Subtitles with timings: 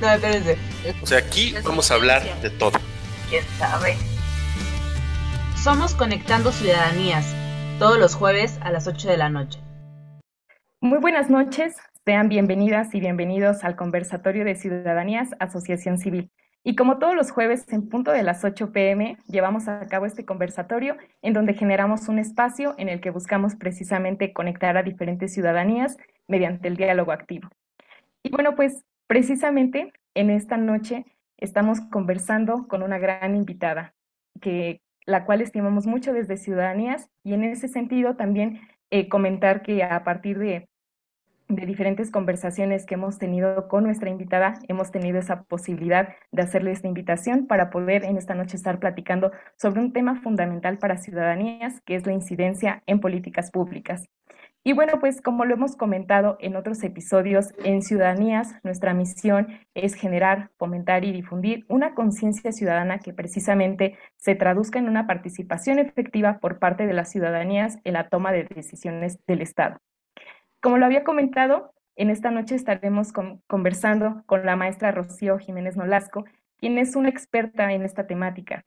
[0.00, 0.56] No, espérense.
[1.02, 2.78] O sea, aquí vamos a hablar de todo.
[3.28, 3.96] ¿Quién sabe?
[5.62, 7.34] Somos Conectando Ciudadanías,
[7.78, 9.60] todos los jueves a las 8 de la noche.
[10.80, 16.30] Muy buenas noches, sean bienvenidas y bienvenidos al conversatorio de Ciudadanías Asociación Civil.
[16.64, 20.24] Y como todos los jueves en punto de las 8 pm, llevamos a cabo este
[20.24, 25.98] conversatorio en donde generamos un espacio en el que buscamos precisamente conectar a diferentes ciudadanías
[26.26, 27.50] mediante el diálogo activo.
[28.22, 31.04] Y bueno, pues Precisamente en esta noche
[31.36, 33.92] estamos conversando con una gran invitada,
[34.40, 39.82] que, la cual estimamos mucho desde Ciudadanías y en ese sentido también eh, comentar que
[39.82, 40.68] a partir de,
[41.48, 46.70] de diferentes conversaciones que hemos tenido con nuestra invitada, hemos tenido esa posibilidad de hacerle
[46.70, 51.80] esta invitación para poder en esta noche estar platicando sobre un tema fundamental para ciudadanías,
[51.80, 54.08] que es la incidencia en políticas públicas.
[54.62, 59.94] Y bueno, pues como lo hemos comentado en otros episodios, en Ciudadanías nuestra misión es
[59.94, 66.40] generar, fomentar y difundir una conciencia ciudadana que precisamente se traduzca en una participación efectiva
[66.40, 69.78] por parte de las ciudadanías en la toma de decisiones del Estado.
[70.60, 73.14] Como lo había comentado, en esta noche estaremos
[73.46, 76.26] conversando con la maestra Rocío Jiménez Nolasco,
[76.58, 78.66] quien es una experta en esta temática.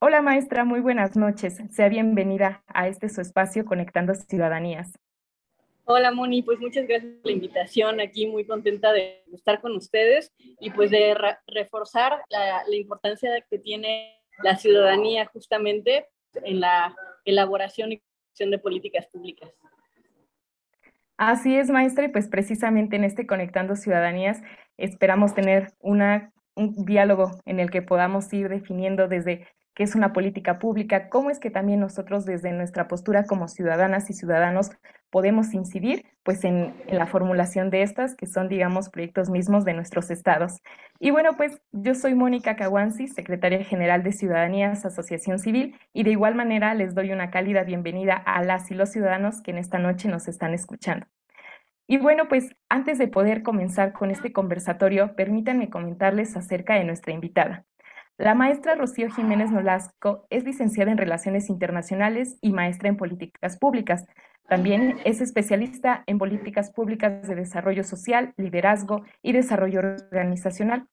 [0.00, 1.62] Hola maestra, muy buenas noches.
[1.70, 4.92] Sea bienvenida a este su espacio Conectando Ciudadanías.
[5.84, 8.00] Hola Moni, pues muchas gracias por la invitación.
[8.00, 11.16] Aquí muy contenta de estar con ustedes y pues de
[11.48, 16.94] reforzar la, importancia que tiene la ciudadanía justamente en la
[17.24, 19.50] elaboración y construcción de políticas públicas.
[21.16, 24.40] Así es, maestra, y pues precisamente en este Conectando Ciudadanías
[24.76, 30.12] esperamos tener una, un diálogo en el que podamos ir definiendo desde qué es una
[30.12, 34.70] política pública, cómo es que también nosotros desde nuestra postura como ciudadanas y ciudadanos
[35.12, 40.10] podemos incidir pues en, la formulación de estas, que son, digamos, proyectos mismos de nuestros
[40.10, 40.62] estados.
[40.98, 46.12] Y bueno, pues yo soy Mónica Caguanzi, secretaria general de Ciudadanías Asociación Civil, y de
[46.12, 49.78] igual manera les doy una cálida bienvenida a las y los ciudadanos que en esta
[49.78, 51.06] noche nos están escuchando.
[51.86, 57.12] Y bueno, pues antes de poder comenzar con este conversatorio, permítanme comentarles acerca de nuestra
[57.12, 57.66] invitada.
[58.18, 64.04] La maestra Rocío Jiménez Nolasco es licenciada en Relaciones Internacionales y maestra en Políticas Públicas.
[64.48, 70.88] También es especialista en políticas públicas de desarrollo social, liderazgo y desarrollo organizacional.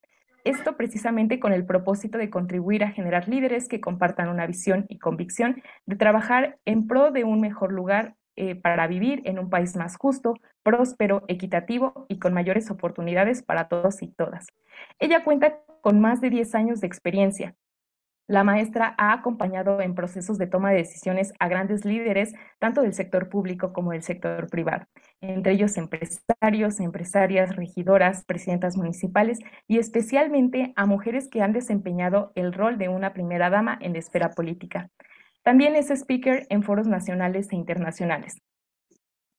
[0.46, 4.98] Esto precisamente con el propósito de contribuir a generar líderes que compartan una visión y
[4.98, 9.76] convicción de trabajar en pro de un mejor lugar eh, para vivir en un país
[9.76, 14.48] más justo, próspero, equitativo y con mayores oportunidades para todos y todas.
[14.98, 17.56] Ella cuenta con más de 10 años de experiencia.
[18.28, 22.94] La maestra ha acompañado en procesos de toma de decisiones a grandes líderes, tanto del
[22.94, 24.86] sector público como del sector privado,
[25.20, 32.54] entre ellos empresarios, empresarias, regidoras, presidentas municipales y especialmente a mujeres que han desempeñado el
[32.54, 34.90] rol de una primera dama en la esfera política.
[35.50, 38.38] También es speaker en foros nacionales e internacionales.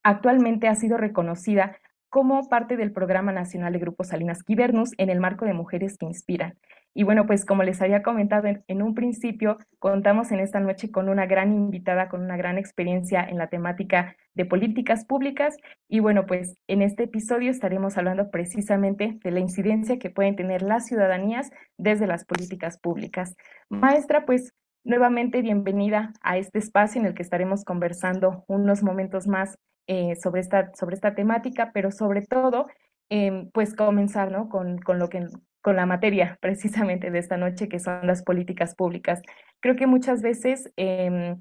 [0.03, 1.77] Actualmente ha sido reconocida
[2.09, 6.07] como parte del Programa Nacional de Grupos Salinas Quibernus en el marco de Mujeres que
[6.07, 6.59] Inspiran.
[6.95, 11.09] Y bueno, pues como les había comentado en, un principio, contamos en esta noche con
[11.09, 15.55] una gran invitada, con una gran experiencia en la temática de políticas públicas.
[15.87, 20.63] Y bueno, pues en este episodio estaremos hablando precisamente de la incidencia que pueden tener
[20.63, 23.37] las ciudadanías desde las políticas públicas.
[23.69, 24.53] Maestra, pues
[24.85, 30.41] nuevamente bienvenida a este espacio en el que estaremos conversando unos momentos más eh, sobre,
[30.41, 32.67] esta, sobre esta temática, pero sobre todo,
[33.09, 34.49] em, pues comenzar ¿no?
[34.49, 35.27] con, con, lo que,
[35.63, 39.21] con la materia precisamente de esta noche, que son las políticas públicas.
[39.61, 41.39] Creo que muchas veces em,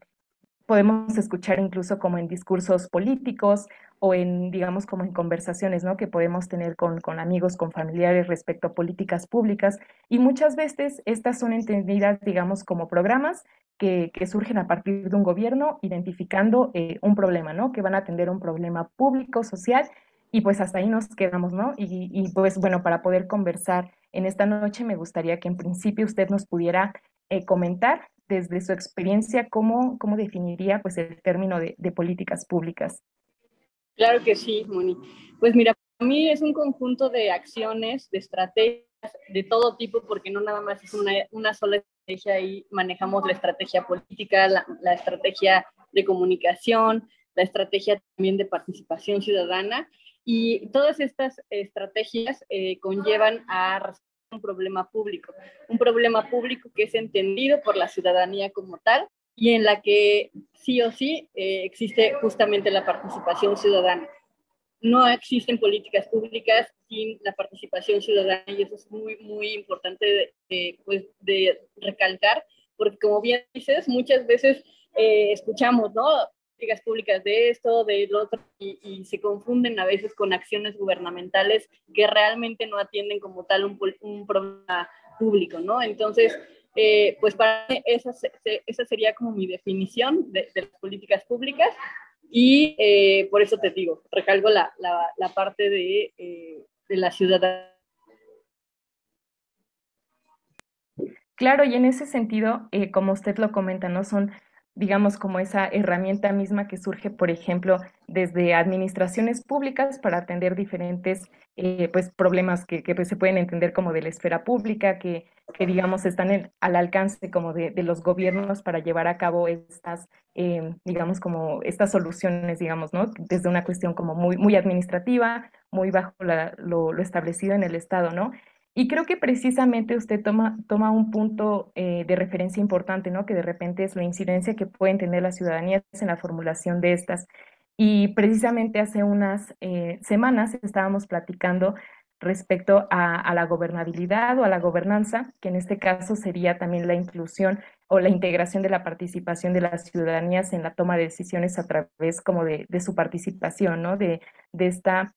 [0.69, 3.65] podemos escuchar incluso como en discursos políticos
[3.97, 5.97] o en, digamos, como en conversaciones, ¿no?
[5.97, 9.79] Que podemos tener con, con, amigos, con familiares respecto a políticas públicas.
[10.09, 13.43] Y muchas veces estas son entendidas, digamos, como programas
[13.79, 17.71] que, surgen a partir de un gobierno identificando eh, un problema, ¿no?
[17.71, 19.89] Que van a atender un problema público, social,
[20.31, 21.73] y pues hasta ahí nos quedamos, ¿no?
[21.77, 26.29] Y, pues bueno, para poder conversar en esta noche me gustaría que en principio usted
[26.29, 26.93] nos pudiera
[27.29, 33.03] eh, comentar desde su experiencia cómo, cómo definiría pues el término de, de políticas públicas.
[33.95, 34.95] Claro que sí, Moni.
[35.39, 38.85] Pues mira, para mí es un conjunto de acciones, de estrategias
[39.29, 43.33] de todo tipo, porque no nada más es una, una sola estrategia y manejamos la
[43.33, 49.89] estrategia política, la, la estrategia de comunicación, la estrategia también de participación ciudadana
[50.25, 53.93] y todas estas estrategias eh, conllevan a
[54.31, 55.33] un problema público,
[55.67, 60.31] un problema público que es entendido por la ciudadanía como tal y en la que
[60.53, 64.07] sí o sí eh, existe justamente la participación ciudadana.
[64.81, 70.79] No existen políticas públicas sin la participación ciudadana y eso es muy, muy importante de,
[70.85, 72.45] pues, de recalcar,
[72.77, 74.63] porque como bien dices, muchas veces
[74.95, 76.05] eh, escuchamos, ¿no?
[76.59, 81.69] Políticas públicas de esto, de lo otro, y, se confunden a veces con acciones gubernamentales
[81.93, 85.81] que realmente no atienden como tal un, un problema público, ¿no?
[85.81, 86.37] Entonces,
[86.75, 88.11] eh, pues para mí esa,
[88.43, 91.69] esa, sería como mi definición de, las políticas públicas
[92.29, 97.11] y eh, por eso te digo, recalco la, la, la parte de, eh, de la
[97.11, 97.73] ciudadanía.
[101.35, 104.03] Claro, y en ese sentido, como usted lo comenta, ¿no?
[104.03, 104.29] Son
[104.79, 111.29] digamos, como esa herramienta misma que surge, por ejemplo, desde administraciones públicas para atender diferentes
[111.57, 115.25] eh, pues, problemas que, que pues, se pueden entender como de la esfera pública, que,
[115.53, 120.07] que digamos, están al alcance como de, de, los gobiernos para llevar a cabo estas,
[120.33, 123.07] eh, digamos, como estas soluciones, digamos, ¿no?
[123.17, 127.75] Desde una cuestión como muy, muy administrativa, muy bajo la, lo, lo establecido en el
[127.75, 128.31] Estado, ¿no?
[128.75, 133.25] Y creo que precisamente usted toma, toma un punto eh, de referencia importante, ¿no?
[133.25, 136.93] Que de repente es la incidencia que pueden tener las ciudadanías en la formulación de
[136.93, 137.27] estas.
[137.77, 141.75] Y precisamente hace unas eh, semanas estábamos platicando
[142.19, 146.93] respecto a, la gobernabilidad o a la gobernanza, que en este caso sería también la
[146.93, 151.57] inclusión o la integración de la participación de las ciudadanías en la toma de decisiones
[151.57, 153.97] a través como de, de su participación, ¿no?
[153.97, 154.21] De,
[154.51, 155.15] de esta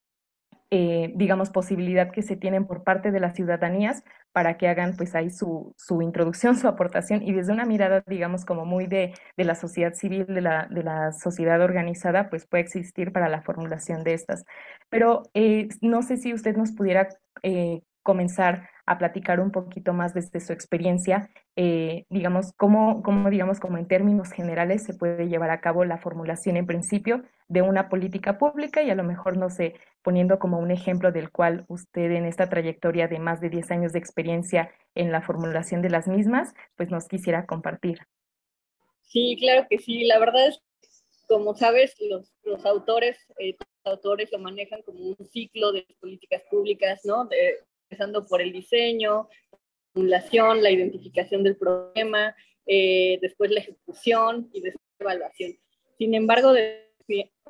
[0.74, 5.14] eh, digamos, posibilidad que se tienen por parte de las ciudadanías para que hagan pues
[5.14, 9.44] ahí su, su introducción, su aportación y desde una mirada, digamos, como muy de, de
[9.44, 14.02] la sociedad civil, de la, de la, sociedad organizada, pues puede existir para la formulación
[14.02, 14.46] de estas.
[14.88, 17.06] Pero eh, no sé si usted nos pudiera
[17.42, 23.60] eh, comenzar a platicar un poquito más desde su experiencia, eh, digamos, cómo, cómo, digamos,
[23.60, 27.88] como en términos generales se puede llevar a cabo la formulación en principio de una
[27.88, 32.10] política pública y a lo mejor, no sé, poniendo como un ejemplo del cual usted
[32.12, 36.06] en esta trayectoria de más de 10 años de experiencia en la formulación de las
[36.08, 37.98] mismas, pues nos quisiera compartir.
[39.02, 40.04] Sí, claro que sí.
[40.04, 40.62] La verdad es,
[41.28, 47.00] como sabes, los, los autores, eh, autores lo manejan como un ciclo de políticas públicas,
[47.04, 47.28] ¿no?
[47.92, 49.58] Empezando por el diseño, la
[49.92, 52.34] formulación, la identificación del problema,
[52.66, 55.58] eh, después la ejecución y después la evaluación.
[55.98, 56.88] Sin embargo, de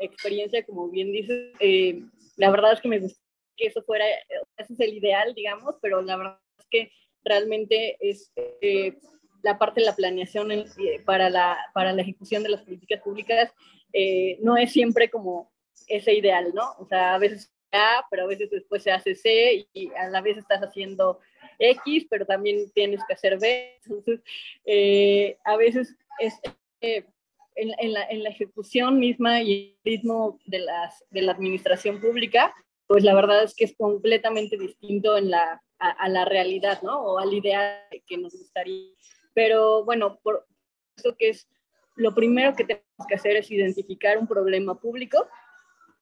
[0.00, 2.02] experiencia, como bien dices, eh,
[2.36, 3.20] la verdad es que me gusta
[3.56, 4.04] que eso fuera,
[4.56, 6.90] ese es el ideal, digamos, pero la verdad es que
[7.22, 8.98] realmente es eh,
[9.44, 10.48] la parte de la planeación
[11.04, 13.52] para, la, para la ejecución de las políticas públicas
[14.40, 15.52] no es siempre como
[15.86, 16.72] ese ideal, ¿no?
[16.78, 20.20] O sea, a veces a, pero a veces después se hace C y a la
[20.20, 21.20] vez estás haciendo
[21.58, 23.78] X, pero también tienes que hacer B.
[23.84, 24.20] Entonces,
[24.64, 26.34] eh, a veces es,
[26.80, 27.04] eh,
[27.54, 32.54] en, la, en, la, ejecución misma y el ritmo de, las, de la administración pública,
[32.86, 37.00] pues la verdad es que es completamente distinto en la, a, la realidad, ¿no?
[37.00, 38.90] O al ideal que nos gustaría.
[39.35, 40.47] Pero bueno, por
[40.97, 41.49] eso que es
[41.97, 45.28] lo primero que tenemos que hacer es identificar un problema público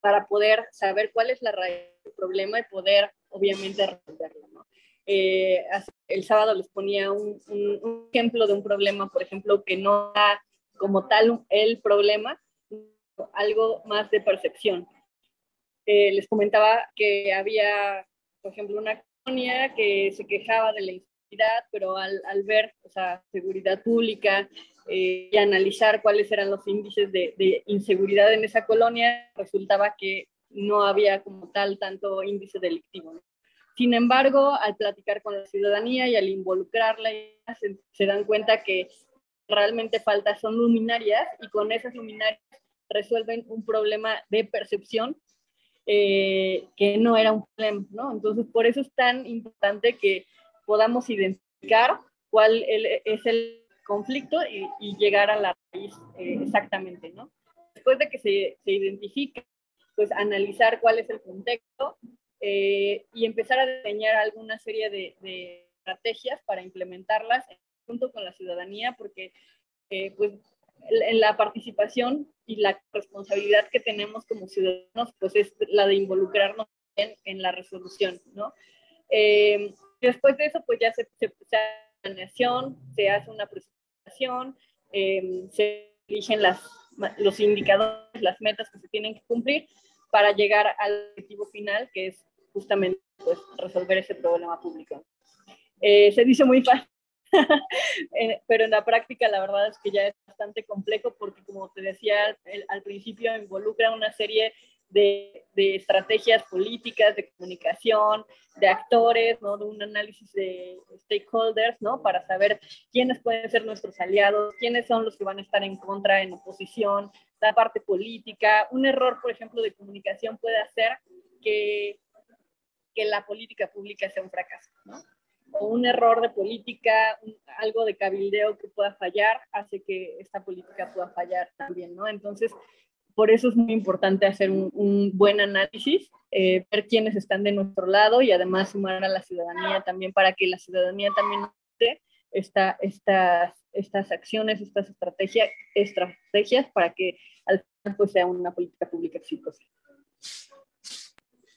[0.01, 4.49] para poder saber cuál es la raíz del problema y poder, obviamente, resolverlo.
[4.53, 4.67] ¿no?
[5.07, 5.65] Eh,
[6.09, 10.43] el sábado les ponía un, un, ejemplo de un problema, por ejemplo, que no da
[10.77, 12.41] como tal el problema,
[13.35, 14.87] algo más de percepción.
[15.87, 18.07] Eh, les comentaba que había,
[18.43, 22.89] por ejemplo, una colonia que se quejaba de la inseguridad, pero al, al ver, o
[22.89, 24.49] sea, seguridad pública,
[24.91, 30.83] eh, y analizar cuáles eran los índices de, inseguridad en esa colonia, resultaba que no
[30.83, 33.23] había como tal tanto índice delictivo.
[33.77, 37.11] Sin embargo, al platicar con la ciudadanía y al involucrarla,
[37.61, 38.89] se, se dan cuenta que
[39.47, 42.41] realmente falta son luminarias y con esas luminarias
[42.89, 45.17] resuelven un problema de percepción
[45.87, 48.13] eh, que no era un problema, ¿no?
[48.13, 50.27] Entonces, por eso es tan importante que
[50.67, 53.60] podamos identificar cuál es el
[53.91, 54.37] conflicto
[54.79, 57.33] y, llegar a la raíz eh, exactamente, ¿no?
[57.75, 59.49] Después de que se, se, identifique,
[59.97, 61.99] pues analizar cuál es el contexto
[62.41, 67.45] eh, y empezar a diseñar alguna serie de, de, estrategias para implementarlas
[67.85, 69.33] junto con la ciudadanía, porque
[69.89, 70.35] eh, pues
[70.89, 76.69] en la participación y la responsabilidad que tenemos como ciudadanos, pues es la de involucrarnos
[76.95, 78.55] en, en la resolución, ¿no?
[80.01, 83.49] después de eso, pues ya se, se, se hace planeación, se hace una
[84.93, 86.61] eh, se eligen las,
[87.19, 89.67] los indicadores, las metas que se tienen que cumplir
[90.11, 95.05] para llegar al objetivo final, que es justamente pues, resolver ese problema público.
[95.81, 96.89] Eh, se dice muy fácil,
[98.47, 101.81] pero en la práctica la verdad es que ya es bastante complejo porque, como te
[101.81, 104.53] decía el, al principio, involucra una serie
[104.91, 108.25] de, de, estrategias políticas, de comunicación,
[108.57, 109.57] de actores, ¿no?
[109.57, 112.03] de un análisis de stakeholders, ¿no?
[112.03, 112.61] para saber
[112.93, 116.33] quiénes pueden ser nuestros aliados, quiénes son los que van a estar en contra, en
[116.33, 118.69] oposición, la parte política.
[118.71, 120.99] Un error, por ejemplo, de comunicación puede hacer
[121.43, 121.99] que,
[122.95, 124.71] que la política pública sea un fracaso.
[124.85, 125.03] ¿no?
[125.53, 130.45] o un error de política, un, algo de cabildeo que pueda fallar, hace que esta
[130.45, 132.07] política pueda fallar también, ¿no?
[132.07, 132.53] Entonces,
[133.15, 137.87] por eso es muy importante hacer un, buen análisis, eh, ver quiénes están de nuestro
[137.87, 141.43] lado y además sumar a la ciudadanía también para que la ciudadanía también
[142.33, 148.89] esta, estas, estas acciones, estas estrategias, estrategias para que al final pues, sea una política
[148.89, 149.63] pública exitosa.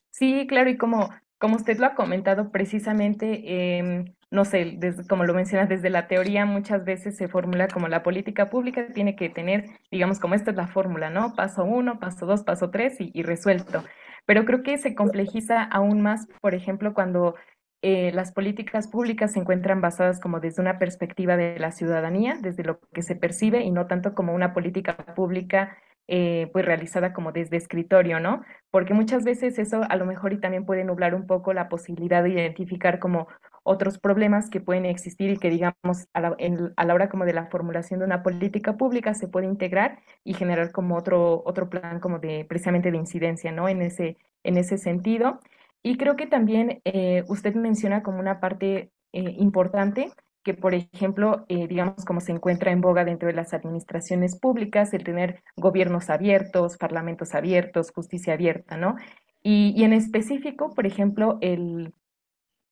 [0.10, 1.10] Sí, claro, y como
[1.43, 6.45] como usted lo ha comentado precisamente, eh, no sé, como lo mencionas, desde la teoría
[6.45, 10.55] muchas veces se formula como la política pública tiene que tener, digamos, como esta es
[10.55, 11.35] la fórmula, ¿no?
[11.35, 13.83] Paso uno, paso dos, paso tres y, y resuelto.
[14.25, 17.35] Pero creo que se complejiza aún más, por ejemplo, cuando
[17.81, 22.63] eh, las políticas públicas se encuentran basadas como desde una perspectiva de la ciudadanía, desde
[22.63, 25.75] lo que se percibe y no tanto como una política pública
[26.07, 28.43] eh, pues realizada como desde escritorio, ¿no?
[28.72, 32.24] Porque muchas veces eso a lo mejor y también puede nublar un poco la posibilidad
[32.24, 33.27] de identificar como
[33.63, 38.00] otros problemas que pueden existir y que digamos a la, hora como de la formulación
[38.00, 42.45] de una política pública se puede integrar y generar como otro, otro plan como de
[42.48, 43.69] precisamente de incidencia, ¿no?
[43.69, 45.39] En ese, en ese sentido.
[45.81, 50.12] Y creo que también eh, usted menciona como una parte eh, importante
[50.43, 54.93] que, por ejemplo, eh, digamos, como se encuentra en boga dentro de las administraciones públicas,
[54.93, 58.95] el tener gobiernos abiertos, parlamentos abiertos, justicia abierta, ¿no?
[59.41, 61.93] Y, y en específico, por ejemplo, el,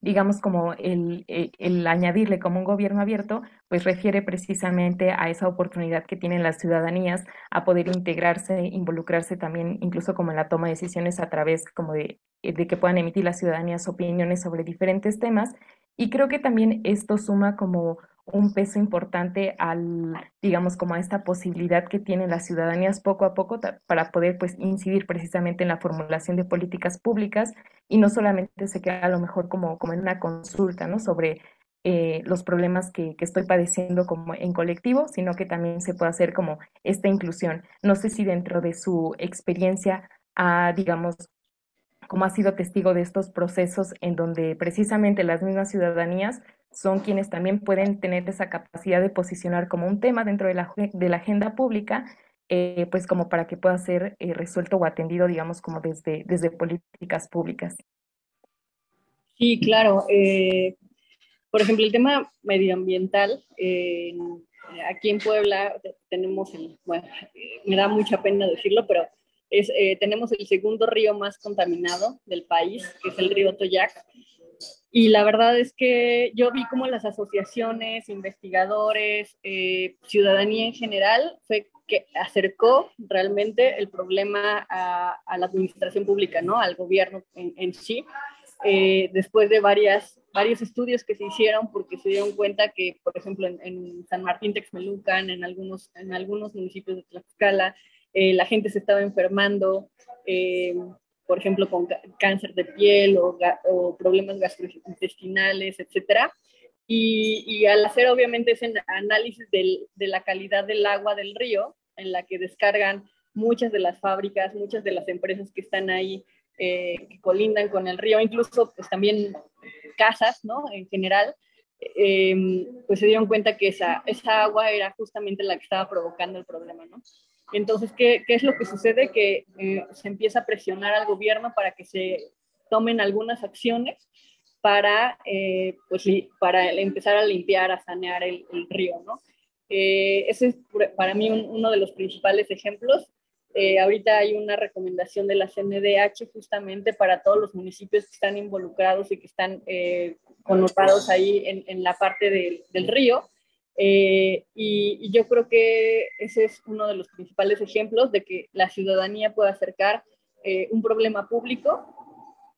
[0.01, 5.47] digamos, como el, el, el, añadirle como un gobierno abierto, pues refiere precisamente a esa
[5.47, 10.67] oportunidad que tienen las ciudadanías a poder integrarse, involucrarse también, incluso como en la toma
[10.67, 15.19] de decisiones a través como de, de que puedan emitir las ciudadanías opiniones sobre diferentes
[15.19, 15.53] temas
[15.97, 21.23] y creo que también esto suma como un peso importante al, digamos, como a esta
[21.23, 25.77] posibilidad que tienen las ciudadanías poco a poco para poder pues incidir precisamente en la
[25.77, 27.51] formulación de políticas públicas
[27.87, 30.99] y no solamente se queda a lo mejor como, como en una consulta, ¿no?
[30.99, 31.41] Sobre
[31.83, 36.11] eh, los problemas que, que, estoy padeciendo como en colectivo, sino que también se puede
[36.11, 37.63] hacer como esta inclusión.
[37.81, 41.15] No sé si dentro de su experiencia ha, digamos,
[42.11, 47.29] como ha sido testigo de estos procesos en donde precisamente las mismas ciudadanías son quienes
[47.29, 52.05] también pueden tener esa capacidad de posicionar como un tema dentro de la, agenda pública,
[52.49, 56.51] eh, pues como para que pueda ser eh, resuelto o atendido, digamos, como desde, desde
[56.51, 57.77] políticas públicas.
[59.37, 60.03] Sí, claro.
[60.09, 60.75] Eh,
[61.49, 63.41] por ejemplo, el tema medioambiental,
[64.89, 67.07] aquí en Puebla tenemos, el, bueno,
[67.65, 69.07] me da mucha pena decirlo, pero
[69.51, 73.91] es, eh, tenemos el segundo río más contaminado del país, que es el río Toyac.
[74.91, 81.37] Y la verdad es que yo vi como las asociaciones, investigadores, eh, ciudadanía en general,
[81.43, 86.59] fue que acercó realmente el problema a, a la administración pública, ¿no?
[86.59, 88.05] Al gobierno en, en sí.
[88.63, 93.17] Eh, después de varias, varios estudios que se hicieron, porque se dieron cuenta que, por
[93.17, 97.75] ejemplo, en, en San Martín Texmelucan, en algunos, en algunos municipios de Tlaxcala,
[98.13, 99.89] eh, la gente se estaba enfermando,
[100.25, 100.75] eh,
[101.25, 101.87] por ejemplo, con
[102.19, 106.31] cáncer de piel o, o problemas gastrointestinales, etcétera.
[106.87, 111.77] Y, y, al hacer obviamente ese análisis del, de la calidad del agua del río,
[111.95, 116.25] en la que descargan muchas de las fábricas, muchas de las empresas que están ahí,
[116.57, 119.33] eh, que colindan con el río, incluso pues también
[119.97, 120.65] casas, ¿no?
[120.71, 121.33] En general,
[121.79, 122.35] eh,
[122.87, 126.45] pues se dieron cuenta que esa, esa agua era justamente la que estaba provocando el
[126.45, 127.01] problema, ¿no?
[127.53, 129.11] Entonces, ¿qué, qué es lo que sucede?
[129.11, 132.31] Que eh, se empieza a presionar al gobierno para que se
[132.69, 134.07] tomen algunas acciones
[134.61, 136.03] para, eh, pues,
[136.39, 139.21] para empezar a limpiar, a sanear el, el río, ¿no?
[139.73, 140.55] Eh, ese es
[140.97, 143.09] para mí un, uno de los principales ejemplos.
[143.53, 148.37] Eh, ahorita hay una recomendación de la CNDH justamente para todos los municipios que están
[148.37, 153.29] involucrados y que están eh, connotados ahí en, en la parte de, del río,
[153.77, 158.49] eh, y, y, yo creo que ese es uno de los principales ejemplos de que
[158.51, 160.03] la ciudadanía puede acercar
[160.43, 161.95] eh, un problema público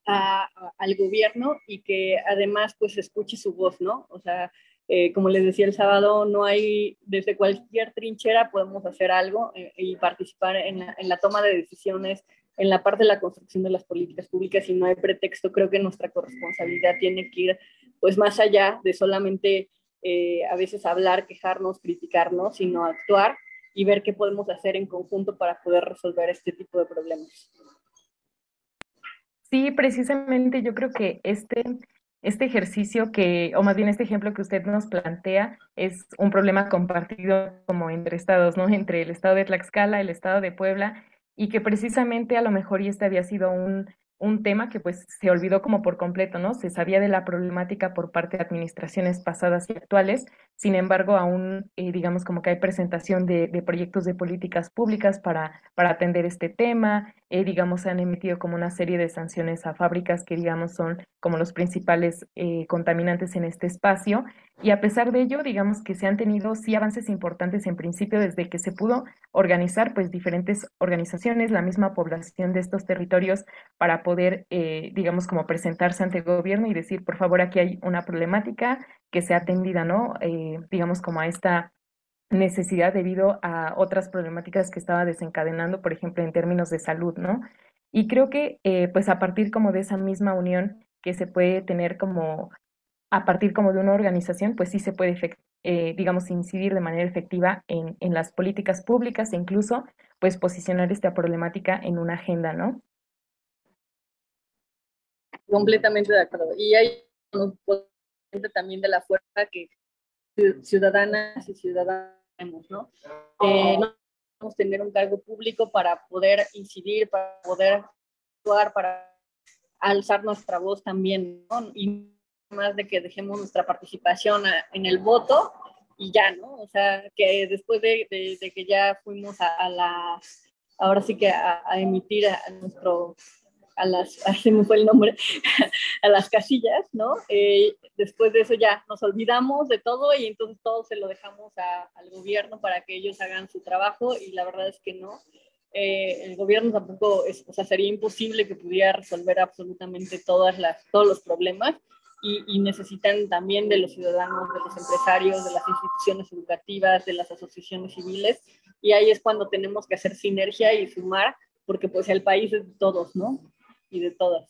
[0.06, 4.06] al gobierno y que además pues escuche su voz, ¿no?
[4.10, 4.52] O sea,
[4.90, 9.72] eh, como les decía el sábado, no hay, desde cualquier trinchera podemos hacer algo eh,
[9.78, 12.26] y participar en la, en la, toma de decisiones,
[12.58, 15.54] en la parte de la construcción de las políticas públicas y no hay pretexto.
[15.54, 17.60] Creo que nuestra corresponsabilidad tiene que ir
[18.02, 19.70] pues más allá de solamente
[20.04, 23.38] eh, a veces hablar, quejarnos, criticarnos, sino actuar
[23.74, 27.52] y ver qué podemos hacer en conjunto para poder resolver este tipo de problemas.
[29.50, 31.64] Sí, precisamente yo creo que este
[32.24, 36.70] este ejercicio que, o más bien este ejemplo que usted nos plantea, es un problema
[36.70, 38.70] compartido como entre estados, ¿no?
[38.70, 41.04] Entre el estado de Tlaxcala, el estado de Puebla,
[41.36, 45.06] y que precisamente a lo mejor y este había sido un, un tema que pues
[45.20, 46.54] se olvidó como por completo, ¿no?
[46.54, 51.70] Se sabía de la problemática por parte de administraciones pasadas y actuales, sin embargo, aún
[51.76, 56.26] eh, digamos como que hay presentación de, de, proyectos de políticas públicas para, para atender
[56.26, 60.36] este tema, eh, digamos, se han emitido como una serie de sanciones a fábricas que
[60.36, 64.24] digamos son como los principales eh, contaminantes en este espacio,
[64.62, 68.20] y a pesar de ello, digamos que se han tenido sí avances importantes en principio
[68.20, 73.46] desde que se pudo organizar pues diferentes organizaciones, la misma población de estos territorios
[73.80, 77.80] para poder, eh, digamos, como presentarse ante el gobierno y decir, por favor, aquí hay
[77.82, 80.14] una problemática que sea atendida, ¿no?
[80.70, 81.72] Digamos, como a esta
[82.34, 87.42] necesidad debido a otras problemáticas que estaba desencadenando, por ejemplo, en términos de salud, ¿no?
[87.92, 91.62] Y creo que, eh, pues, a partir como de esa misma unión que se puede
[91.62, 92.52] tener como
[93.12, 95.16] a partir como de una organización, pues sí se puede,
[95.64, 99.86] eh, digamos, incidir de manera efectiva en, en, las políticas públicas e incluso,
[100.20, 102.82] pues, posicionar esta problemática en una agenda, ¿no?
[105.48, 106.54] Completamente de acuerdo.
[106.58, 107.04] Y hay
[108.54, 109.70] también de la fuerza que
[110.64, 112.92] ciudadanas y ciudadanos tenemos, ¿no?
[113.42, 113.96] Eh, no
[114.38, 117.84] podemos tener un cargo público para poder incidir, para poder
[118.38, 119.10] actuar, para
[119.80, 121.72] alzar nuestra voz también, ¿no?
[121.74, 122.10] Y
[122.50, 125.52] más de que dejemos nuestra participación en el voto
[125.98, 126.56] y ya, ¿no?
[126.56, 130.22] O sea, que después de, de, que ya fuimos a, la,
[130.78, 133.16] ahora sí que a, a emitir a, nuestro,
[133.76, 135.16] a las, se me fue el nombre,
[136.02, 137.16] a las casillas, ¿no?
[137.30, 141.54] Eh, después de eso ya nos olvidamos de todo y entonces todo se lo dejamos
[141.58, 145.22] al gobierno para que ellos hagan su trabajo y la verdad es que no.
[145.74, 150.86] Eh, el gobierno tampoco, es, o sea, sería imposible que pudiera resolver absolutamente todas las,
[150.92, 151.76] todos los problemas
[152.24, 157.30] y, necesitan también de los ciudadanos, de los empresarios, de las instituciones educativas, de las
[157.30, 158.42] asociaciones civiles.
[158.82, 162.66] Y ahí es cuando tenemos que hacer sinergia y sumar, porque pues el país es
[162.66, 163.42] de todos, ¿no?
[163.94, 164.50] Y de todas.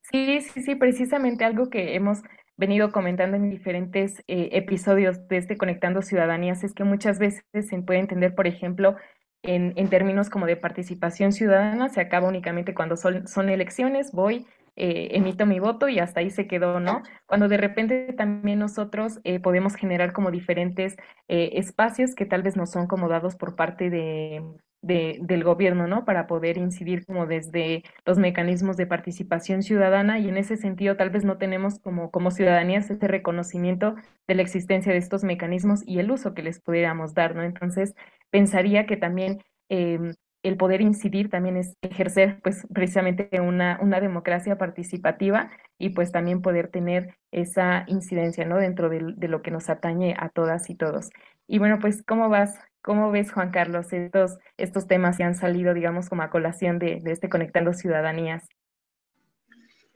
[0.00, 2.22] Sí, sí, sí, precisamente algo que hemos
[2.56, 7.82] venido comentando en diferentes eh, episodios de este Conectando Ciudadanías es que muchas veces se
[7.82, 8.96] puede entender, por ejemplo,
[9.42, 14.46] en, en términos como de participación ciudadana, se acaba únicamente cuando son, son elecciones, voy,
[14.76, 17.02] eh, emito mi voto y hasta ahí se quedó, ¿no?
[17.26, 20.96] Cuando de repente también nosotros eh, podemos generar como diferentes
[21.28, 24.42] espacios que tal vez no son como dados por parte de,
[24.82, 26.04] de, del gobierno, ¿no?
[26.04, 31.10] Para poder incidir como desde los mecanismos de participación ciudadana y en ese sentido tal
[31.10, 35.98] vez no tenemos como, como ciudadanías ese reconocimiento de la existencia de estos mecanismos y
[35.98, 37.42] el uso que les pudiéramos dar, ¿no?
[37.42, 37.94] Entonces,
[38.30, 40.12] pensaría que también eh,
[40.42, 46.42] el poder incidir también es ejercer pues precisamente una, una democracia participativa y pues también
[46.42, 48.56] poder tener esa incidencia ¿no?
[48.56, 51.10] dentro de, de, lo que nos atañe a todas y todos.
[51.46, 52.58] Y bueno, pues ¿cómo vas?
[52.88, 57.00] ¿Cómo ves, Juan Carlos, estos, estos temas que han salido, digamos, como a colación de,
[57.02, 58.48] de este Conectando Ciudadanías?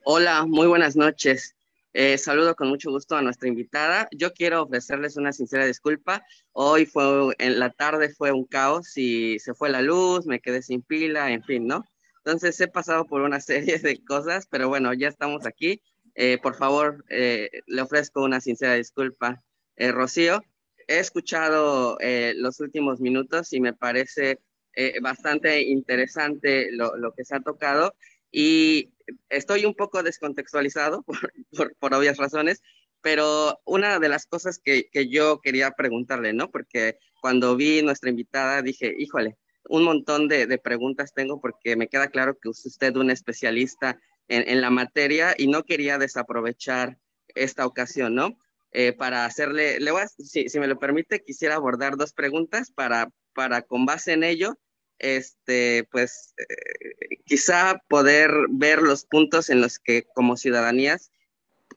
[0.05, 1.57] Hola, muy buenas noches.
[1.95, 4.09] Eh, saludo con mucho gusto a nuestra invitada.
[4.13, 6.23] Yo quiero ofrecerles una sincera disculpa.
[6.53, 10.61] Hoy fue, en la tarde fue un caos y se fue la luz, me quedé
[10.61, 11.87] sin pila, en fin, ¿no?
[12.19, 15.81] Entonces he pasado por una serie de cosas, pero bueno, ya estamos aquí.
[16.15, 19.43] Eh, por favor, eh, le ofrezco una sincera disculpa.
[19.79, 20.45] Rocío,
[20.93, 24.41] he escuchado eh, los últimos minutos y me parece
[24.75, 27.95] eh, bastante interesante lo, lo que se ha tocado
[28.31, 28.93] y
[29.29, 32.63] estoy un poco descontextualizado por, por, por, obvias razones,
[33.01, 36.51] pero una de las cosas que, que, yo quería preguntarle, ¿no?
[36.51, 39.37] Porque cuando vi nuestra invitada dije, híjole,
[39.69, 44.01] un montón de, de preguntas tengo porque me queda claro que es usted un especialista
[44.29, 46.99] en, en la materia y no quería desaprovechar
[47.35, 48.39] esta ocasión, ¿no?
[48.73, 53.85] Eh, para hacerle, le si, me lo permite, quisiera abordar dos preguntas para, para con
[53.85, 54.59] base en ello,
[54.99, 61.11] este, pues eh, quizá poder ver los puntos en los que como ciudadanías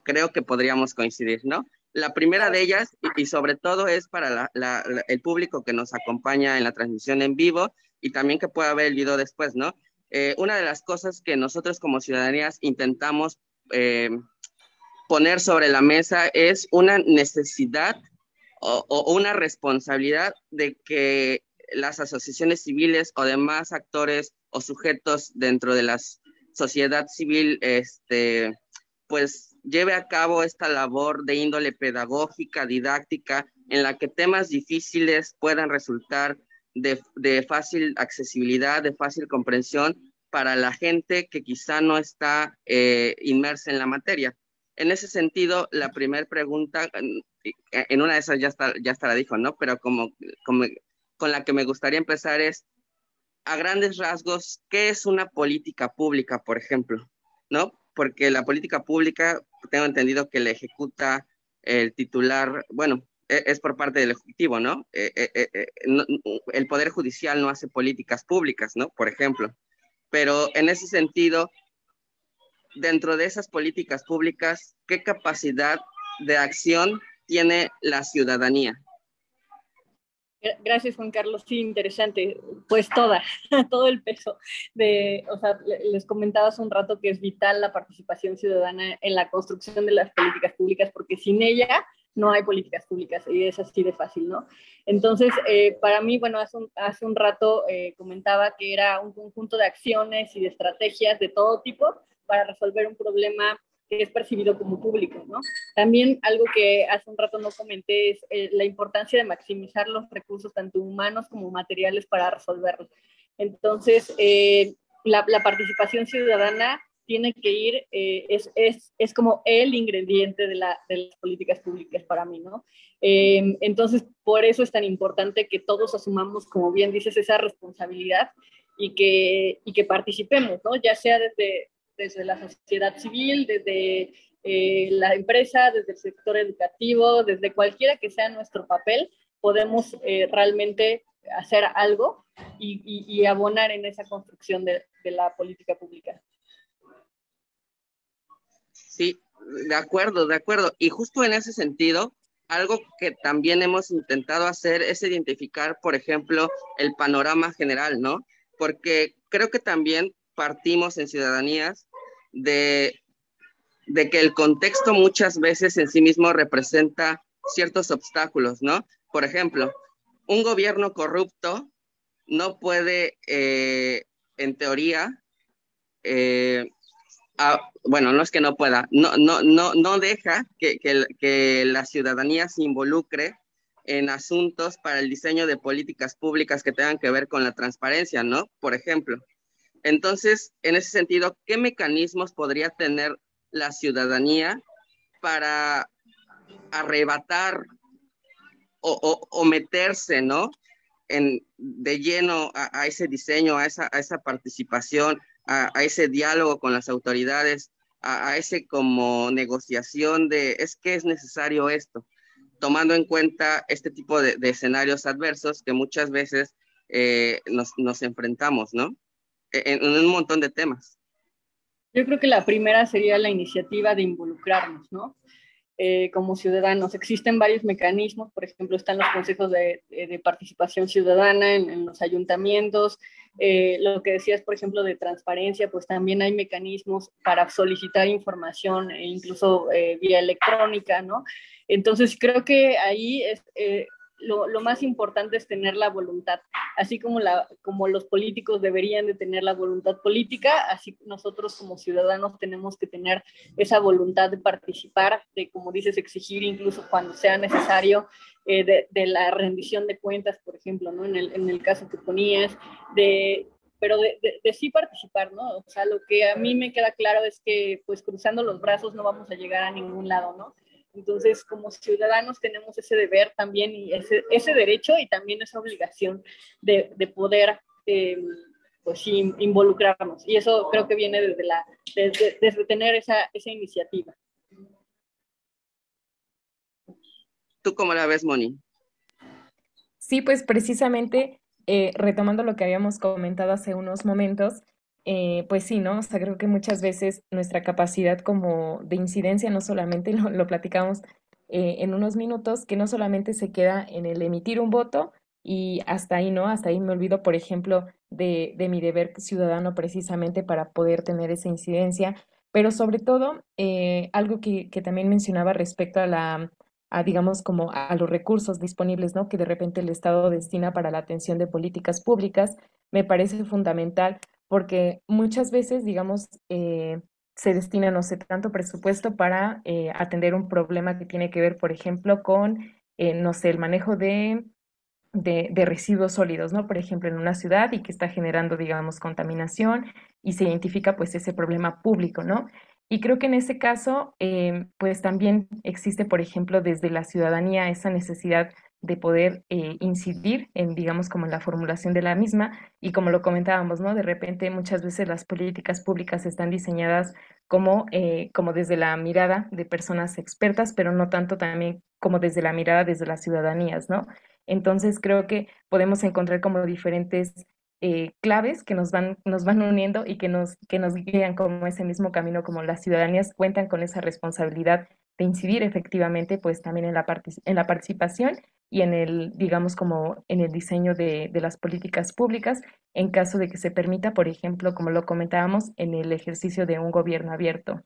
[0.03, 1.65] creo que podríamos coincidir, ¿no?
[1.91, 4.51] La primera de ellas, y, sobre todo es para
[5.07, 8.87] el público que nos acompaña en la transmisión en vivo y también que pueda ver
[8.87, 9.75] el video después, ¿no?
[10.11, 13.39] eh, una de las cosas que nosotros como ciudadanías intentamos
[13.71, 14.09] eh,
[15.07, 17.95] poner sobre la mesa es una necesidad
[18.61, 25.83] o, una responsabilidad de que las asociaciones civiles o demás actores o sujetos dentro de
[25.83, 25.97] la
[26.53, 28.53] sociedad civil, este,
[29.07, 35.35] pues lleve a cabo esta labor de índole pedagógica, didáctica, en la que temas difíciles
[35.39, 36.37] puedan resultar
[36.75, 39.95] de, de, fácil accesibilidad, de fácil comprensión
[40.29, 44.35] para la gente que quizá no está eh, inmersa en la materia.
[44.77, 49.15] En ese sentido, la primera pregunta, en una de esas ya está, ya está la
[49.15, 49.55] dijo, ¿no?
[49.55, 50.09] Pero como,
[50.45, 50.65] como
[51.17, 52.65] con la que me gustaría empezar es,
[53.45, 57.09] a grandes rasgos, ¿qué es una política pública, por ejemplo?
[57.49, 57.71] ¿No?
[57.93, 59.39] Porque la política pública,
[59.71, 61.25] tengo entendido que la ejecuta
[61.61, 64.87] el titular, bueno, e, es por parte del Ejecutivo, ¿no?
[64.93, 66.05] Eh, eh, no
[66.53, 68.89] el Poder Judicial no hace políticas públicas, ¿no?
[68.89, 69.49] Por ejemplo.
[70.09, 71.49] Pero en ese sentido,
[72.75, 75.79] dentro de esas políticas públicas, ¿qué capacidad
[76.19, 78.79] de acción tiene la ciudadanía?
[80.63, 81.43] Gracias, Juan Carlos.
[81.47, 82.39] Sí, interesante.
[82.67, 83.23] Pues toda,
[83.69, 84.37] todo el peso
[84.73, 85.57] de, o sea,
[85.91, 89.93] les comentaba hace un rato que es vital la participación ciudadana en la construcción de
[89.93, 94.29] las políticas públicas, porque sin ella no hay políticas públicas y es así de fácil,
[94.29, 94.47] ¿no?
[94.85, 99.65] Entonces, eh, para mí, bueno, hace un, rato eh, comentaba que era un conjunto de
[99.65, 101.93] acciones y de estrategias de todo tipo
[102.25, 103.59] para resolver un problema
[103.89, 105.39] que es percibido como público, ¿no?
[105.75, 110.09] También algo que hace un rato no comenté es eh, la importancia de maximizar los
[110.09, 112.89] recursos tanto humanos como materiales para resolverlos.
[113.37, 120.47] Entonces, eh, la, participación ciudadana tiene que ir, eh, es, es, es, como el ingrediente
[120.47, 122.65] de, la, de, las políticas públicas para mí, ¿no?
[123.01, 128.31] Entonces, por eso es tan importante que todos asumamos, como bien dices, esa responsabilidad
[128.79, 130.75] y que, y que participemos, ¿no?
[130.81, 137.23] Ya sea desde, desde la sociedad civil, desde eh, la empresa, desde el sector educativo,
[137.23, 139.09] desde cualquiera que sea nuestro papel,
[139.41, 141.03] podemos eh, realmente
[141.37, 142.25] hacer algo
[142.59, 146.21] y, abonar en esa construcción de la política pública.
[148.71, 149.19] Sí,
[149.67, 150.73] de acuerdo, de acuerdo.
[150.77, 152.13] Y justo en ese sentido,
[152.47, 158.25] algo que también hemos intentado hacer es identificar, por ejemplo, el panorama general, ¿no?
[158.57, 161.87] Porque creo que también partimos en ciudadanías
[162.31, 162.99] de,
[163.87, 168.85] de que el contexto muchas veces en sí mismo representa ciertos obstáculos, ¿no?
[169.11, 169.71] Por ejemplo,
[170.27, 171.69] un gobierno corrupto
[172.27, 174.05] no puede, eh,
[174.37, 175.23] en teoría,
[176.03, 176.67] eh,
[177.83, 181.85] bueno, no es que no pueda, no, no, no, no deja que, que, que, la
[181.85, 183.35] ciudadanía se involucre
[183.83, 188.23] en asuntos para el diseño de políticas públicas que tengan que ver con la transparencia,
[188.23, 188.49] ¿no?
[188.59, 189.17] Por ejemplo.
[189.85, 193.19] Entonces, en ese sentido, ¿qué mecanismos podría tener
[193.51, 194.59] la ciudadanía
[195.21, 195.87] para
[196.71, 197.67] arrebatar
[198.81, 200.49] o, meterse, ¿no?
[201.07, 206.73] En, de lleno a, ese diseño, a esa, a esa participación, a, ese diálogo con
[206.73, 207.71] las autoridades,
[208.01, 212.07] a, ese como negociación de es que es necesario esto,
[212.59, 216.55] tomando en cuenta este tipo de, de escenarios adversos que muchas veces
[216.89, 218.95] eh, nos, nos, enfrentamos, ¿no?
[219.65, 220.99] En, en, un montón de temas.
[221.93, 225.15] Yo creo que la primera sería la iniciativa de involucrarnos, ¿no?
[225.77, 226.95] Eh, como ciudadanos.
[226.95, 232.01] Existen varios mecanismos, por ejemplo, están los consejos de, de, participación ciudadana en, en los
[232.01, 232.97] ayuntamientos,
[233.37, 238.91] eh, lo que decías, por ejemplo, de transparencia, pues también hay mecanismos para solicitar información,
[238.91, 241.25] e incluso eh, vía electrónica, ¿no?
[241.67, 243.87] Entonces, creo que ahí es, eh,
[244.19, 246.39] lo, lo, más importante es tener la voluntad,
[246.77, 251.77] así como, la, como los políticos deberían de tener la voluntad política, así nosotros como
[251.77, 253.23] ciudadanos tenemos que tener
[253.57, 258.07] esa voluntad de participar, de, como dices, exigir incluso cuando sea necesario,
[258.45, 261.03] eh, de, de, la rendición de cuentas, por ejemplo, ¿no?
[261.05, 262.55] En el, en el caso que ponías,
[262.95, 263.47] de,
[263.79, 265.57] pero de, de, de, sí participar, ¿no?
[265.57, 268.93] O sea, lo que a mí me queda claro es que, pues, cruzando los brazos
[268.93, 270.53] no vamos a llegar a ningún lado, ¿no?
[270.95, 276.23] Entonces, como ciudadanos tenemos ese deber también y ese, ese derecho y también esa obligación
[276.61, 278.17] de, de poder, eh,
[278.83, 280.27] pues involucrarnos.
[280.27, 284.15] Y eso creo que viene desde, la, desde, desde tener esa, esa iniciativa.
[287.61, 288.59] ¿Tú cómo la ves, Moni?
[289.97, 294.61] Sí, pues precisamente eh, retomando lo que habíamos comentado hace unos momentos,
[295.05, 295.99] eh, pues sí, ¿no?
[295.99, 300.47] O sea, creo que muchas veces nuestra capacidad como de incidencia no solamente, lo, lo
[300.47, 301.01] platicamos
[301.47, 305.13] eh, en unos minutos, que no solamente se queda en el emitir un voto
[305.43, 306.47] y hasta ahí, ¿no?
[306.47, 311.29] Hasta ahí me olvido, por ejemplo, de, de mi deber ciudadano precisamente para poder tener
[311.29, 312.15] esa incidencia,
[312.51, 316.51] pero sobre todo eh, algo que, que, también mencionaba respecto a la,
[316.89, 319.29] a, digamos, como a los recursos disponibles, ¿no?
[319.29, 322.57] Que de repente el Estado destina para la atención de políticas públicas,
[322.91, 327.01] me parece fundamental porque muchas veces, digamos, eh,
[327.35, 331.57] se destina, no sé, tanto presupuesto para eh, atender un problema que tiene que ver,
[331.57, 332.59] por ejemplo, con,
[332.97, 334.45] eh, no sé, el manejo de,
[335.13, 336.67] de, residuos sólidos, ¿no?
[336.67, 339.85] Por ejemplo, en una ciudad y que está generando, digamos, contaminación
[340.23, 342.47] y se identifica, pues, ese problema público, ¿no?
[342.87, 347.69] Y creo que en ese caso, eh, pues también existe, por ejemplo, desde la ciudadanía
[347.69, 348.51] esa necesidad
[348.85, 352.57] de poder eh, incidir en, digamos, como en la formulación de la misma.
[352.81, 353.95] Y como lo comentábamos, ¿no?
[353.95, 357.13] De repente muchas veces las políticas públicas están diseñadas
[357.47, 362.41] como, eh, como desde la mirada de personas expertas, pero no tanto también como desde
[362.41, 364.07] la mirada desde las ciudadanías, ¿no?
[364.47, 367.47] Entonces creo que podemos encontrar como diferentes
[367.81, 371.67] eh, claves que nos van, nos van uniendo y que nos, que nos guían como
[371.67, 376.85] ese mismo camino, como las ciudadanías cuentan con esa responsabilidad de incidir efectivamente pues también
[376.85, 377.05] en la,
[377.45, 382.13] en la participación y en el, digamos, como en el diseño de, de, las políticas
[382.13, 382.61] públicas
[382.93, 386.79] en caso de que se permita, por ejemplo, como lo comentábamos, en el ejercicio de
[386.79, 387.83] un gobierno abierto.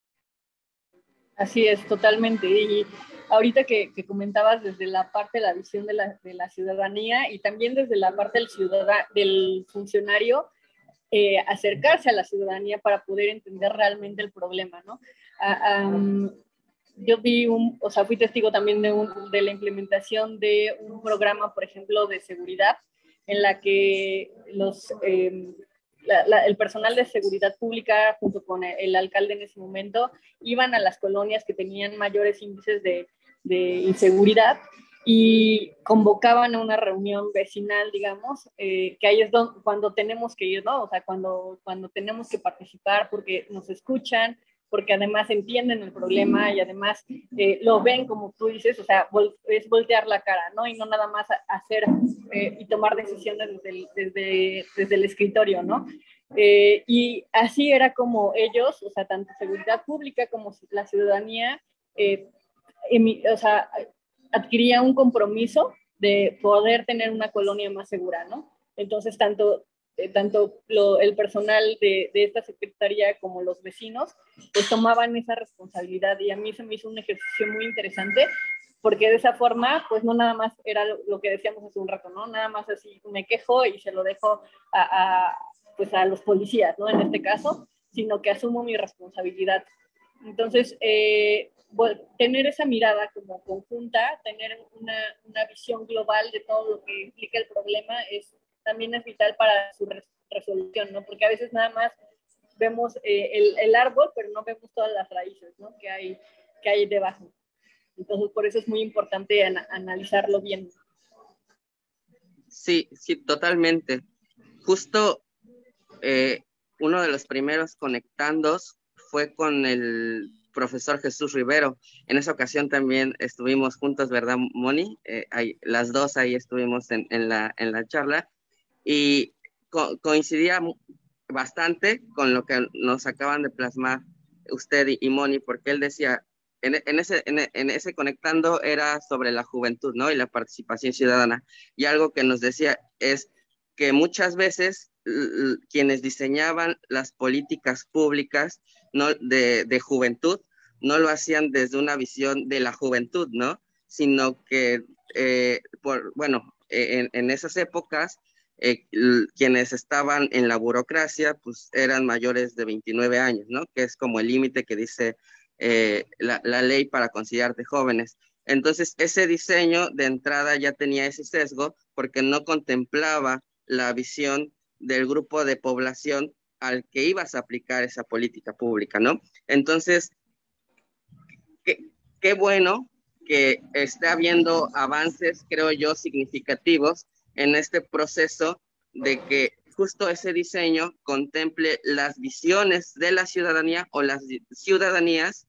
[1.36, 2.48] Así es, totalmente.
[2.48, 2.86] Y
[3.30, 7.32] ahorita que, que comentabas desde la parte de la visión de la, de la, ciudadanía
[7.32, 8.48] y también desde la parte del,
[9.15, 10.48] del funcionario,
[11.12, 15.00] eh, acercarse a la ciudadanía para poder entender realmente el problema, ¿no?
[15.42, 16.30] Um,
[17.00, 21.02] yo vi un, o sea, fui testigo también de, un, de la implementación de un
[21.02, 22.78] programa, por ejemplo, de seguridad,
[23.28, 24.94] en la que los,
[26.04, 30.74] la, el personal de seguridad pública, junto con el, el, alcalde en ese momento, iban
[30.74, 33.08] a las colonias que tenían mayores índices de,
[33.44, 34.58] de inseguridad
[35.06, 40.46] y convocaban a una reunión vecinal, digamos, eh, que ahí es donde, cuando tenemos que
[40.46, 40.84] ir, ¿no?
[40.84, 44.38] O sea, cuando, cuando tenemos que participar porque nos escuchan,
[44.70, 47.06] porque además entienden el problema y además
[47.38, 49.08] eh, lo ven como tú dices, o sea,
[49.48, 50.68] es voltear la cara, ¿no?
[50.68, 51.84] Y no nada más hacer
[52.32, 55.88] eh, y tomar decisiones desde el, desde, desde el escritorio, ¿no?
[56.36, 61.62] Eh, y así era como ellos, o sea, tanto seguridad pública como la ciudadanía,
[63.34, 63.70] o sea,
[64.32, 68.52] adquiría un compromiso de poder tener una colonia más segura, ¿no?
[68.78, 69.66] Entonces, tanto
[70.00, 74.16] eh, tanto el personal de, esta secretaría como los vecinos,
[74.54, 78.28] pues tomaban esa responsabilidad y a mí se me hizo un ejercicio muy interesante
[78.82, 82.10] porque de esa forma, pues no nada más era lo, que decíamos hace un rato,
[82.10, 82.28] ¿no?
[82.28, 84.82] Nada más así me quejo y se lo dejo a,
[85.32, 85.38] a,
[85.76, 86.90] pues a los policías, ¿no?
[86.90, 89.66] En este caso, sino que asumo mi responsabilidad.
[90.26, 91.52] Entonces, eh,
[92.18, 97.40] tener esa mirada como conjunta, tener una, una visión global de todo lo que implica
[97.40, 99.88] el problema es también es vital para su
[100.30, 101.04] resolución, ¿no?
[101.06, 101.91] Porque a veces nada más
[102.58, 105.76] vemos eh, el, el, árbol, pero no vemos todas las raíces, ¿no?
[105.80, 106.19] Que hay,
[106.62, 107.32] que hay debajo.
[107.98, 110.69] Entonces, por eso es muy importante an analizarlo bien.
[112.48, 114.02] Sí, sí, totalmente.
[114.65, 115.24] Justo
[116.02, 116.43] eh,
[116.80, 121.78] uno de los primeros conectandos fue con el profesor Jesús Rivero.
[122.08, 124.98] En esa ocasión también estuvimos juntos, ¿verdad, Moni?
[125.04, 125.26] Eh,
[125.62, 128.30] las dos ahí estuvimos en, en, la, en la charla
[128.91, 129.36] y
[129.69, 130.60] co coincidía
[131.28, 134.02] bastante con lo que nos acaban de plasmar
[134.49, 136.25] usted y, y Moni, porque él decía,
[136.63, 140.12] en, en, ese, en, en, ese conectando era sobre la juventud, ¿no?
[140.12, 141.43] Y la participación ciudadana.
[141.75, 143.30] Y algo que nos decía es
[143.75, 144.89] que muchas veces
[145.69, 148.60] quienes diseñaban las políticas públicas
[148.91, 149.13] ¿no?
[149.13, 150.39] de, de juventud
[150.82, 153.62] no lo hacían desde una visión de la juventud, ¿no?
[153.86, 158.17] Sino que, eh, por, bueno, en, en esas épocas
[158.62, 158.86] eh,
[159.36, 163.65] quienes estaban en la burocracia, pues eran mayores de 29 años, ¿no?
[163.74, 165.15] Que es como el límite que dice
[165.60, 168.17] eh, la, la, ley para considerarte jóvenes.
[168.45, 175.08] Entonces, ese diseño de entrada ya tenía ese sesgo porque no contemplaba la visión del
[175.08, 179.22] grupo de población al que ibas a aplicar esa política pública, ¿no?
[179.48, 180.12] Entonces,
[181.63, 182.89] qué, qué bueno
[183.26, 187.06] que esté habiendo avances, creo yo, significativos
[187.39, 188.62] en este proceso
[188.93, 194.21] de que justo ese diseño contemple las visiones de la ciudadanía o las
[194.52, 195.47] ciudadanías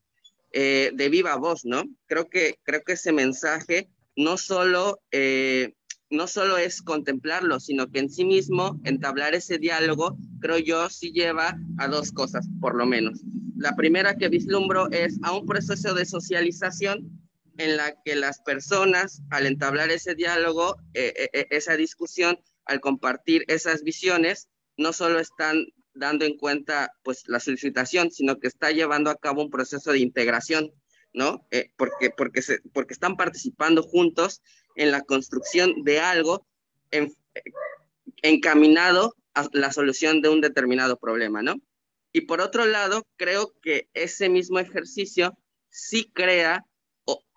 [0.53, 1.83] eh, de viva voz, ¿no?
[2.07, 5.75] Creo que, creo que ese mensaje no solo, eh,
[6.11, 11.11] no solo es contemplarlo, sino que en sí mismo entablar ese diálogo, creo yo, sí
[11.11, 13.21] lleva a dos cosas, por lo menos.
[13.57, 17.21] La primera que vislumbro es a un proceso de socialización
[17.59, 23.45] en la que las personas, al entablar ese diálogo, eh, eh, esa discusión, al compartir
[23.49, 29.11] esas visiones, no solo están dando en cuenta pues la solicitación, sino que está llevando
[29.11, 30.73] a cabo un proceso de integración,
[31.13, 31.47] ¿no?
[31.51, 34.43] Eh, porque, porque, se, porque están participando juntos
[34.77, 36.47] en la construcción de algo
[38.23, 41.57] encaminado a la solución de un determinado problema, ¿no?
[42.13, 45.37] Y por otro lado, creo que ese mismo ejercicio
[45.69, 46.67] sí crea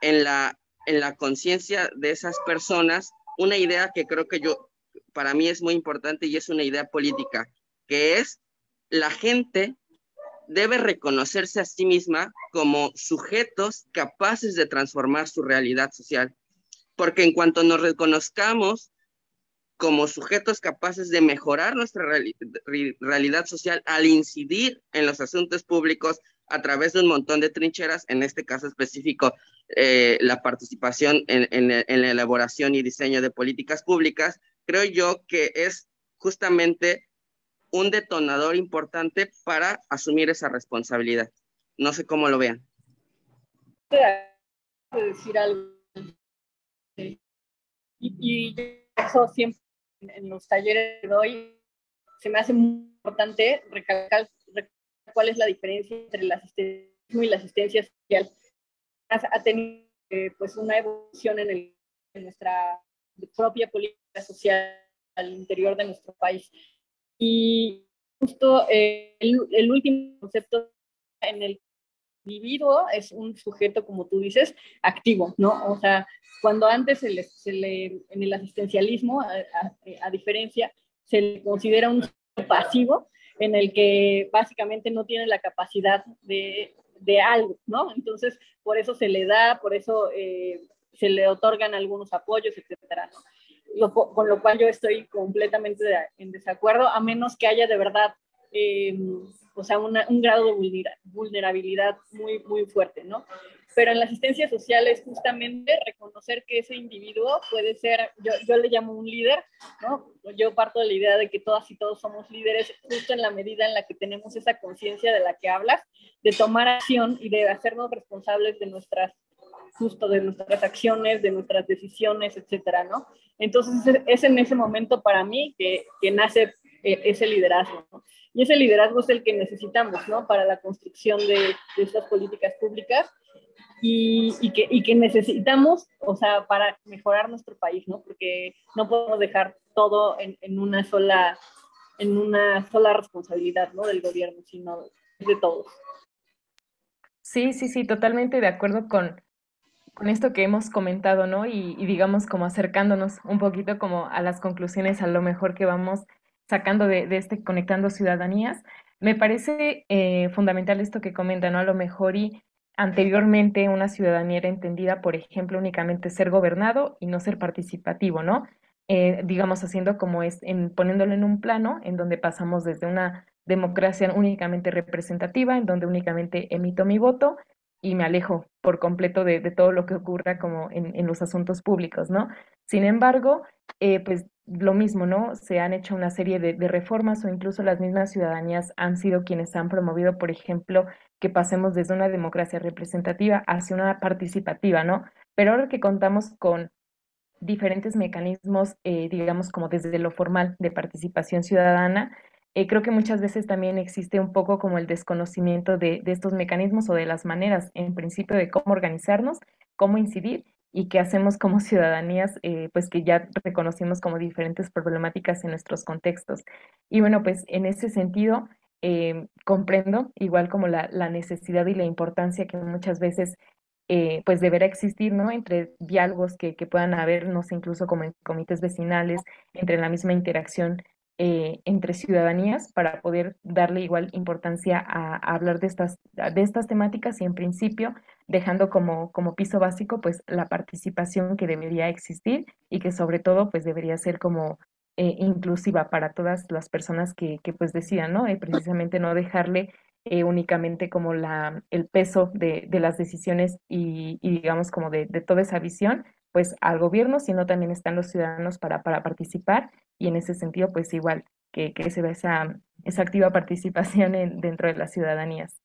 [0.01, 4.69] en la, en la conciencia de esas personas una idea que creo que yo,
[5.13, 7.47] para mí es muy importante y es una idea política,
[7.87, 8.39] que es
[8.89, 9.75] la gente
[10.47, 16.35] debe reconocerse a sí misma como sujetos capaces de transformar su realidad social.
[16.95, 18.91] Porque en cuanto nos reconozcamos
[19.77, 22.05] como sujetos capaces de mejorar nuestra
[22.99, 28.05] realidad social al incidir en los asuntos públicos a través de un montón de trincheras,
[28.07, 29.33] en este caso específico,
[29.75, 35.51] eh, la participación en, en la elaboración y diseño de políticas públicas, creo yo que
[35.55, 37.07] es justamente
[37.71, 41.31] un detonador importante para asumir esa responsabilidad.
[41.77, 42.63] No sé cómo lo vean.
[44.91, 45.73] decir algo.
[47.99, 48.55] Y,
[48.95, 49.59] eso siempre
[50.01, 51.59] en los talleres de hoy
[52.19, 54.29] se me hace muy importante recalcar,
[55.13, 58.31] cuál es la diferencia entre el asistencialismo y la asistencia social.
[59.09, 61.75] Ha tenido eh, pues una evolución en, el,
[62.13, 62.81] en nuestra
[63.35, 64.75] propia política social
[65.15, 66.51] al interior de nuestro país.
[67.17, 67.85] Y
[68.19, 70.71] justo eh, el, último concepto
[71.21, 71.61] en el
[72.25, 75.65] individuo es un sujeto, como tú dices, activo, ¿no?
[75.71, 76.07] O sea,
[76.41, 80.73] cuando antes se le, se le en el asistencialismo, a, diferencia,
[81.05, 82.03] se le considera un
[82.47, 87.93] pasivo en el que básicamente no tiene la capacidad de, de algo, ¿no?
[87.95, 90.61] Entonces, por eso se le da, por eso eh,
[90.93, 93.19] se le otorgan algunos apoyos, etcétera, ¿no?
[93.91, 95.83] con lo cual yo estoy completamente
[96.17, 98.13] en desacuerdo, a menos que haya de verdad,
[98.51, 98.95] eh,
[99.55, 103.25] o sea, un grado de vulnerabilidad muy, muy fuerte, ¿no?
[103.75, 108.57] Pero en la asistencia social es justamente reconocer que ese individuo puede ser, yo, yo
[108.57, 109.43] le llamo un líder,
[109.81, 110.11] ¿no?
[110.35, 113.31] Yo parto de la idea de que todas y todos somos líderes justo en la
[113.31, 115.81] medida en la que tenemos esa conciencia de la que hablas,
[116.23, 119.13] de tomar acción y de hacernos responsables de nuestras
[119.75, 123.07] justo de nuestras acciones, de nuestras decisiones, etcétera, ¿no?
[123.39, 128.03] Entonces es en ese momento para mí que, que nace eh, ese liderazgo, ¿no?
[128.35, 130.27] Y ese liderazgo es el que necesitamos, ¿no?
[130.27, 133.11] Para la construcción de, de estas políticas públicas
[133.85, 138.01] y, y, que, y, que, necesitamos, o sea, para mejorar nuestro país, ¿no?
[138.01, 141.37] Porque no podemos dejar todo en, en una sola
[141.99, 143.83] en una sola responsabilidad, ¿no?
[143.83, 144.83] Del gobierno, sino
[145.19, 145.67] de todos.
[147.21, 149.21] Sí, sí, sí, totalmente de acuerdo con,
[149.93, 151.45] con esto que hemos comentado, ¿no?
[151.45, 156.05] Y, digamos como acercándonos un poquito como a las conclusiones, a lo mejor que vamos
[156.47, 158.63] sacando de, este Conectando Ciudadanías,
[158.99, 161.59] me parece eh, fundamental esto que comenta, ¿no?
[161.59, 162.41] A lo mejor y
[162.77, 168.47] anteriormente una ciudadanía era entendida, por ejemplo, únicamente ser gobernado y no ser participativo, ¿no?
[168.87, 173.25] Eh, digamos, haciendo como es, en, poniéndolo en un plano en donde pasamos desde una
[173.45, 177.37] democracia únicamente representativa, en donde únicamente emito mi voto,
[177.81, 182.09] y me alejo por completo de, todo lo que ocurra como en, los asuntos públicos,
[182.09, 182.29] ¿no?
[182.65, 183.43] Sin embargo,
[183.81, 185.35] eh, pues lo mismo, ¿no?
[185.35, 189.55] Se han hecho una serie de, reformas o incluso las mismas ciudadanías han sido quienes
[189.55, 190.85] han promovido, por ejemplo,
[191.19, 195.05] que pasemos desde una democracia representativa hacia una participativa, ¿no?
[195.35, 196.71] Pero ahora que contamos con
[197.39, 202.15] diferentes mecanismos, eh, digamos, como desde lo formal de participación ciudadana,
[202.55, 206.89] eh, creo que muchas veces también existe un poco como el desconocimiento de, estos mecanismos
[206.89, 209.39] o de las maneras, en principio, de cómo organizarnos,
[209.75, 215.43] cómo incidir y qué hacemos como ciudadanías, eh, pues que ya reconocimos como diferentes problemáticas
[215.43, 216.43] en nuestros contextos.
[216.89, 218.49] Y bueno, pues en ese sentido,
[218.81, 223.35] eh, comprendo igual como la, necesidad y la importancia que muchas veces
[224.25, 225.29] pues deberá existir, ¿no?
[225.29, 229.21] Entre diálogos que, que, puedan haber, no sé, incluso como en comités vecinales,
[229.53, 230.81] entre la misma interacción
[231.19, 237.21] eh, entre ciudadanías para poder darle igual importancia a, hablar de estas, de estas temáticas
[237.21, 237.93] y en principio
[238.27, 243.51] dejando como, como piso básico pues la participación que debería existir y que sobre todo
[243.51, 244.57] pues debería ser como
[244.97, 248.25] eh, inclusiva para todas las personas que, que pues decidan, ¿no?
[248.25, 249.71] Eh, precisamente no dejarle
[250.05, 255.21] únicamente como la, el peso de, de las decisiones y, y, digamos como de, de
[255.21, 260.07] toda esa visión, pues al gobierno, sino también están los ciudadanos para, para participar y
[260.07, 264.67] en ese sentido, pues igual que, que se ve esa, esa activa participación en, dentro
[264.67, 265.61] de las ciudadanías.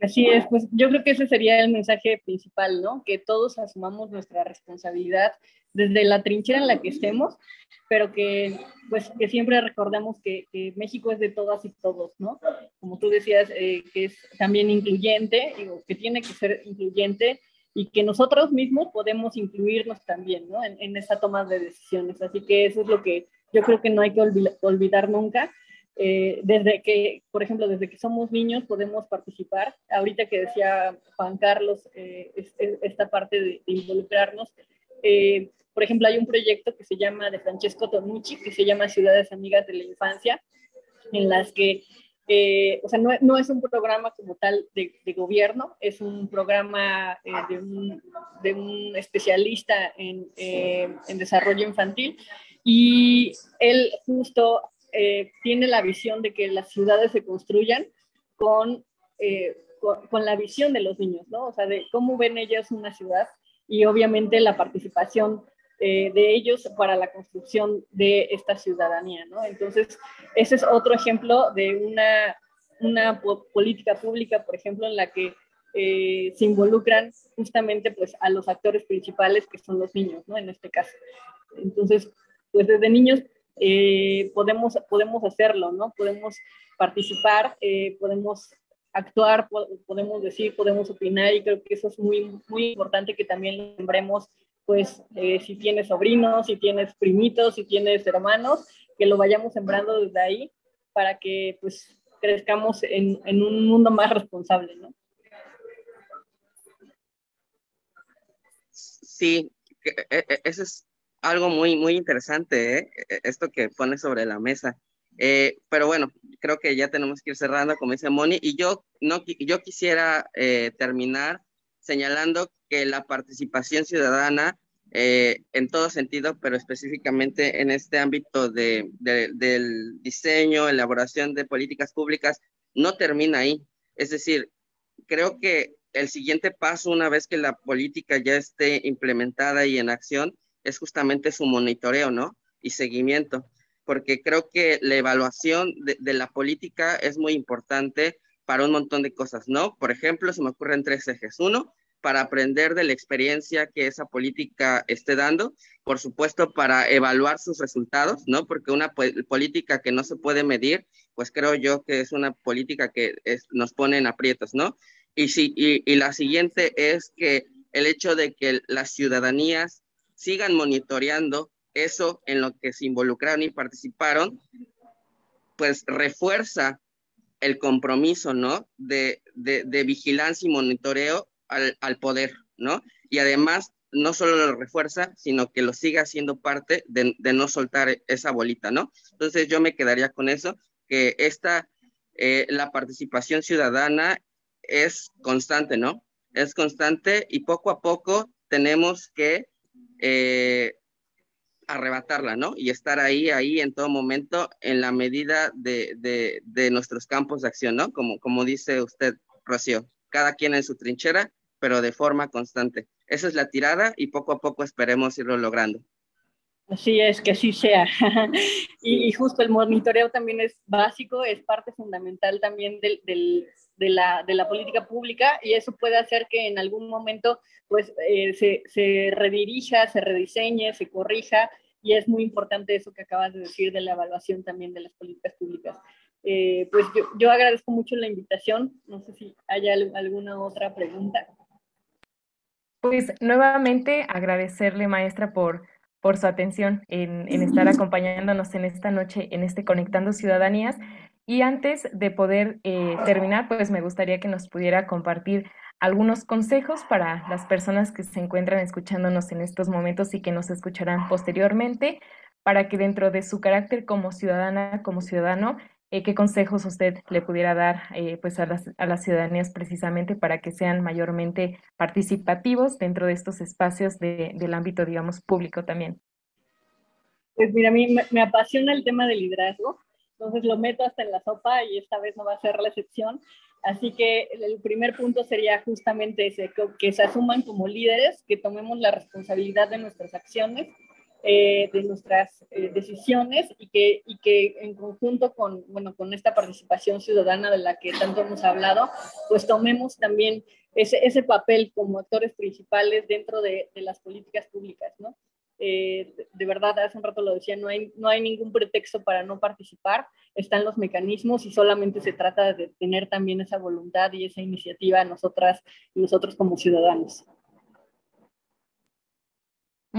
[0.00, 3.02] Así es, pues yo creo que ese sería el mensaje principal, ¿no?
[3.04, 5.32] Que todos asumamos nuestra responsabilidad
[5.72, 7.36] desde la trinchera en la que estemos,
[7.88, 8.58] pero que
[8.90, 12.40] pues que siempre recordemos que, México es de todas y todos, ¿no?
[12.78, 17.40] Como tú decías, eh, que es también incluyente, digo, que tiene que ser incluyente
[17.74, 20.64] y que nosotros mismos podemos incluirnos también, ¿no?
[20.64, 22.20] En, en esa toma de decisiones.
[22.22, 24.20] Así que eso es lo que yo creo que no hay que
[24.62, 25.50] olvidar nunca
[26.00, 29.74] eh, desde que, por ejemplo, desde que somos niños podemos participar.
[29.90, 32.30] Ahorita que decía Juan Carlos, eh,
[32.82, 34.48] esta parte de, involucrarnos.
[35.02, 38.88] Eh, por ejemplo, hay un proyecto que se llama de Francesco Tonucci, que se llama
[38.88, 40.40] Ciudades Amigas de la Infancia,
[41.12, 41.82] en las que,
[42.82, 47.18] o sea, no, es un programa como tal de, gobierno, es un programa
[47.48, 48.02] de un,
[48.42, 52.18] de, un, especialista en, en desarrollo infantil.
[52.64, 54.60] Y él justo
[54.92, 57.86] eh, tiene la visión de que las ciudades se construyan
[58.36, 58.84] con,
[59.18, 61.46] eh, con, la visión de los niños, ¿no?
[61.46, 63.28] O sea, de cómo ven ellos una ciudad
[63.66, 65.44] y obviamente la participación
[65.80, 69.44] eh, de ellos para la construcción de esta ciudadanía, ¿no?
[69.44, 69.98] Entonces,
[70.34, 72.36] ese es otro ejemplo de una,
[72.80, 73.22] una
[73.52, 75.34] política pública, por ejemplo, en la que
[75.74, 80.36] se involucran justamente pues a los actores principales que son los niños, ¿no?
[80.36, 80.90] En este caso.
[81.56, 82.10] Entonces,
[82.50, 83.22] pues desde niños
[83.60, 85.92] eh, podemos, podemos hacerlo, ¿no?
[85.96, 86.36] Podemos
[86.76, 88.50] participar, eh, podemos
[88.92, 89.48] actuar,
[89.86, 93.76] podemos decir, podemos opinar y creo que eso es muy, muy importante que también lo
[93.76, 94.28] lembremos,
[94.68, 98.66] pues eh, si tienes sobrinos, si tienes primitos, si tienes hermanos,
[98.98, 100.52] que lo vayamos sembrando desde ahí
[100.92, 104.92] para que pues crezcamos en, un mundo más responsable, ¿no?
[108.70, 109.50] Sí,
[109.82, 110.86] e, e, ese es
[111.22, 112.90] algo muy, muy interesante, ¿eh?
[113.08, 114.76] E, esto que pone sobre la mesa.
[115.16, 118.84] Eh, pero bueno, creo que ya tenemos que ir cerrando, como dice Moni, y yo,
[119.00, 121.40] no, yo quisiera eh, terminar
[121.88, 124.58] señalando que la participación ciudadana,
[124.90, 132.40] en todo sentido, pero específicamente en este ámbito de, del diseño, elaboración de políticas públicas,
[132.74, 133.66] no termina ahí.
[133.96, 134.50] Es decir,
[135.06, 139.88] creo que el siguiente paso, una vez que la política ya esté implementada y en
[139.88, 142.36] acción, es justamente su monitoreo, ¿no?
[142.60, 143.46] Y seguimiento,
[143.84, 149.14] porque creo que la evaluación de, la política es muy importante para un montón de
[149.14, 149.76] cosas, ¿no?
[149.78, 151.36] Por ejemplo, se me ocurren tres ejes.
[151.38, 157.38] Uno, para aprender de la experiencia que esa política esté dando, por supuesto, para evaluar
[157.38, 158.46] sus resultados, ¿no?
[158.46, 158.92] Porque una
[159.28, 163.14] política que no se puede medir, pues creo yo que es una política que
[163.50, 164.76] nos pone en aprietos, ¿no?
[165.14, 169.82] Y, sí, y la siguiente es que el hecho de que las ciudadanías
[170.14, 174.40] sigan monitoreando eso en lo que se involucraron y participaron,
[175.56, 176.80] pues refuerza
[177.40, 178.68] el compromiso, ¿no?
[178.76, 182.82] De, vigilancia y monitoreo al, poder, ¿no?
[183.10, 188.02] Y además, no solo lo refuerza, sino que lo siga siendo parte de, no soltar
[188.06, 188.92] esa bolita, ¿no?
[189.12, 191.68] Entonces yo me quedaría con eso, que esta,
[192.14, 194.22] eh, la participación ciudadana
[194.62, 196.04] es constante, ¿no?
[196.34, 199.46] Es constante y poco a poco tenemos que
[199.98, 200.74] eh,
[201.68, 202.54] arrebatarla, ¿no?
[202.56, 205.94] Y estar ahí, ahí en todo momento, en la medida de,
[206.44, 207.92] de, nuestros campos de acción, ¿no?
[207.92, 212.86] Como, como dice usted, Rocío, cada quien en su trinchera, pero de forma constante.
[213.06, 215.80] Esa es la tirada y poco a poco esperemos irlo logrando.
[216.68, 217.86] Así es, que así sea.
[218.82, 223.00] y, justo el monitoreo también es básico, es parte fundamental también del,
[223.76, 227.92] de la, de la política pública y eso puede hacer que en algún momento pues
[228.06, 231.50] eh, se, se, redirija, se rediseñe, se corrija
[231.80, 234.92] y es muy importante eso que acabas de decir de la evaluación también de las
[234.92, 235.78] políticas públicas.
[236.22, 241.26] Eh, pues yo, yo, agradezco mucho la invitación, no sé si hay alguna otra pregunta.
[242.80, 245.62] Pues nuevamente agradecerle maestra por,
[246.00, 250.76] por su atención en, en estar acompañándonos en esta noche en este Conectando Ciudadanías.
[251.26, 255.50] Y antes de poder eh, terminar, pues me gustaría que nos pudiera compartir
[255.80, 260.50] algunos consejos para las personas que se encuentran escuchándonos en estos momentos y que nos
[260.50, 262.00] escucharán posteriormente,
[262.42, 265.58] para que dentro de su carácter como ciudadana, como ciudadano,
[265.90, 270.14] eh, qué consejos usted le pudiera dar eh, pues a las, a las ciudadanías precisamente
[270.14, 276.00] para que sean mayormente participativos dentro de estos espacios de, del ámbito, digamos, público también.
[277.34, 279.80] Pues mira, a mí me apasiona el tema del liderazgo
[280.18, 282.68] entonces lo meto hasta en la sopa y esta vez no va a ser la
[282.68, 283.20] excepción.
[283.62, 288.78] Así que el primer punto sería justamente ese, que, se asuman como líderes, que tomemos
[288.78, 290.68] la responsabilidad de nuestras acciones,
[291.22, 296.34] eh, de nuestras eh, decisiones y que, y que en conjunto con, bueno, con esta
[296.34, 298.88] participación ciudadana de la que tanto hemos hablado,
[299.28, 300.44] pues tomemos también
[300.74, 305.16] ese, ese papel como actores principales dentro de, de las políticas públicas, ¿no?
[305.58, 309.24] Eh, de verdad, hace un rato lo decía, no hay, no hay ningún pretexto para
[309.24, 314.24] no participar, están los mecanismos y solamente se trata de tener también esa voluntad y
[314.24, 315.64] esa iniciativa nosotras
[315.94, 317.24] nosotros como ciudadanos.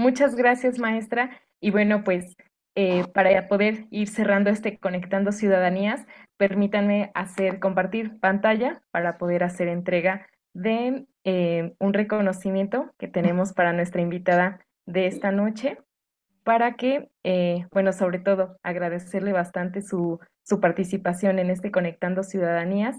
[0.00, 1.30] Muchas gracias, maestra.
[1.60, 2.34] Y bueno, pues
[2.74, 6.06] eh, para poder ir cerrando este Conectando Ciudadanías,
[6.38, 13.74] permítanme hacer compartir pantalla para poder hacer entrega de eh, un reconocimiento que tenemos para
[13.74, 15.76] nuestra invitada de esta noche
[16.44, 22.96] para que, eh, bueno, sobre todo agradecerle bastante su, su, participación en este Conectando Ciudadanías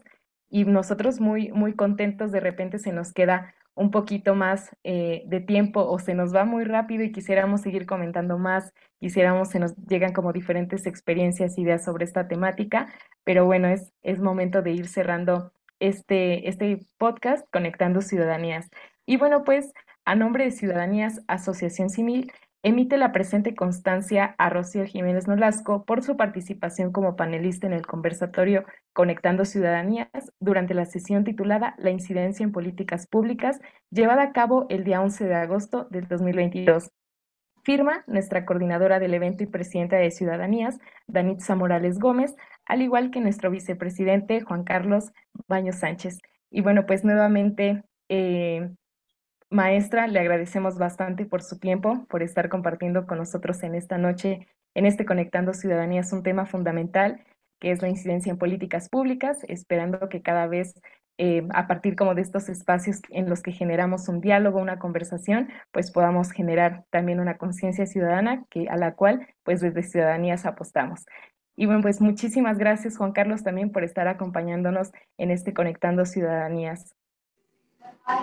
[0.52, 5.40] y nosotros muy, muy contentos, de repente se nos queda un poquito más eh, de
[5.40, 9.76] tiempo o se nos va muy rápido y quisiéramos seguir comentando más, quisiéramos, se nos
[9.88, 12.94] llegan como diferentes experiencias, ideas sobre esta temática,
[13.24, 18.70] pero bueno, es, es momento de ir cerrando este, este podcast Conectando Ciudadanías.
[19.06, 19.74] Y bueno, pues
[20.06, 22.32] a nombre de Ciudadanías Asociación Civil,
[22.64, 27.86] emite la presente constancia a Rocío Jiménez Nolasco por su participación como panelista en el
[27.86, 30.10] conversatorio Conectando Ciudadanías
[30.40, 33.60] durante la sesión titulada La incidencia en políticas públicas,
[33.90, 36.92] llevada a cabo el día 11 de agosto del 2022.
[37.64, 42.36] Firma nuestra coordinadora del evento y presidenta de Ciudadanías, Danitza Morales Gómez,
[42.66, 45.12] al igual que nuestro vicepresidente Juan Carlos
[45.48, 46.20] Baños Sánchez.
[46.50, 48.72] Y bueno, pues nuevamente eh,
[49.52, 54.48] Maestra, le agradecemos bastante por su tiempo, por estar compartiendo con nosotros en esta noche,
[54.74, 57.24] en este Conectando Ciudadanías, un tema fundamental
[57.60, 60.82] que es la incidencia en políticas públicas, esperando que cada vez
[61.18, 65.50] eh, a partir como de estos espacios en los que generamos un diálogo, una conversación,
[65.72, 71.06] pues podamos generar también una conciencia ciudadana que, a la cual pues desde Ciudadanías apostamos.
[71.56, 76.96] Y bueno, pues muchísimas gracias Juan Carlos también por estar acompañándonos en este Conectando Ciudadanías.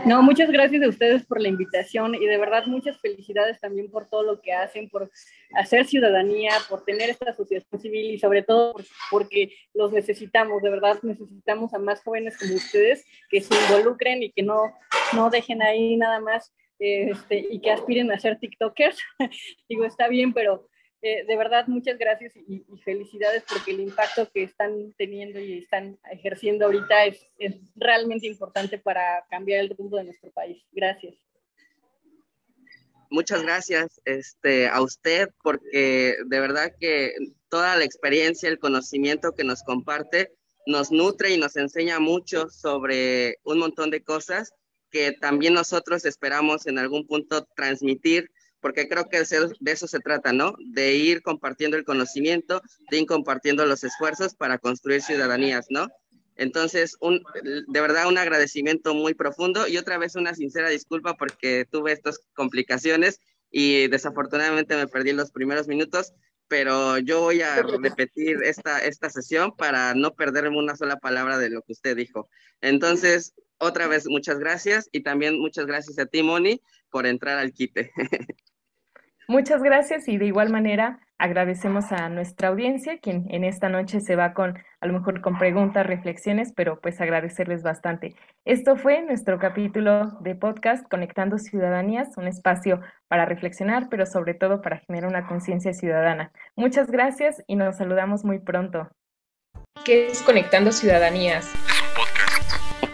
[0.04, 4.08] No, muchas gracias a ustedes por la invitación y de verdad muchas felicidades también por
[4.08, 5.10] todo lo que hacen, por
[5.54, 8.74] hacer ciudadanía, por tener esta asociación civil y sobre todo
[9.10, 14.32] porque los necesitamos, de verdad necesitamos a más jóvenes como ustedes que se involucren y
[14.32, 14.74] que no,
[15.14, 18.98] no dejen ahí nada más este, y que aspiren a ser TikTokers.
[19.68, 20.68] Digo, está bien, pero
[21.00, 25.98] eh, de verdad, muchas gracias y, felicidades porque el impacto que están teniendo y están
[26.10, 27.26] ejerciendo ahorita es,
[27.76, 30.62] realmente importante para cambiar el rumbo de nuestro país.
[30.72, 31.14] Gracias.
[33.10, 37.14] Muchas gracias este, a usted porque de verdad que
[37.48, 40.30] toda la experiencia, el conocimiento que nos comparte
[40.66, 44.52] nos nutre y nos enseña mucho sobre un montón de cosas
[44.90, 48.30] que también nosotros esperamos en algún punto transmitir
[48.60, 50.54] porque creo que de eso se trata, ¿no?
[50.58, 55.88] De ir compartiendo el conocimiento, de ir compartiendo los esfuerzos para construir ciudadanías, ¿no?
[56.36, 61.66] Entonces, un, de verdad, un agradecimiento muy profundo y otra vez una sincera disculpa porque
[61.68, 66.12] tuve estas complicaciones y desafortunadamente me perdí los primeros minutos,
[66.48, 71.50] pero yo voy a repetir esta, esta sesión para no perderme una sola palabra de
[71.50, 72.28] lo que usted dijo.
[72.60, 77.52] Entonces, otra vez, muchas gracias y también muchas gracias a ti, Moni, por entrar al
[77.52, 77.92] quite.
[79.30, 84.16] Muchas gracias y de igual manera agradecemos a nuestra audiencia, quien en esta noche se
[84.16, 88.14] va con, a lo mejor con preguntas, reflexiones, pero pues agradecerles bastante.
[88.46, 94.62] Esto fue nuestro capítulo de podcast Conectando Ciudadanías, un espacio para reflexionar, pero sobre todo
[94.62, 96.32] para generar una conciencia ciudadana.
[96.56, 98.88] Muchas gracias y nos saludamos muy pronto.
[99.84, 101.52] ¿Qué es Conectando Ciudadanías?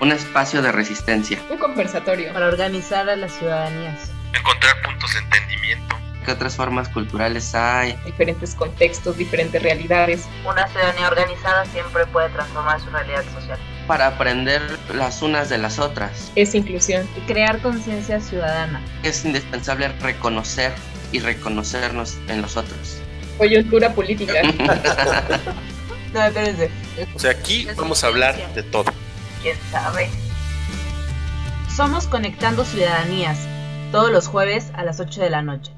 [0.01, 1.39] Un espacio de resistencia.
[1.49, 2.33] Un conversatorio.
[2.33, 4.11] Para organizar a las ciudadanías.
[4.37, 6.04] Encontrar puntos de entendimiento.
[6.25, 7.97] ¿Qué otras formas culturales hay?
[8.05, 10.27] Diferentes contextos, diferentes realidades.
[10.47, 13.59] Una ciudadanía organizada siempre puede transformar su realidad social.
[13.87, 14.63] Para aprender
[14.95, 16.33] las unas de las otras.
[16.35, 17.07] Es inclusión.
[17.17, 18.83] Y crear conciencia ciudadana.
[19.03, 20.73] Es indispensable reconocer
[21.13, 23.03] y reconocernos en los otros.
[23.37, 24.43] Coyuntura política.
[26.15, 26.71] no, espérense.
[27.15, 28.91] O sea, aquí vamos a hablar de todo
[29.45, 30.09] quién sabe.
[31.69, 33.39] Somos Conectando Ciudadanías,
[33.93, 35.74] todos los jueves a las 8 de la noche.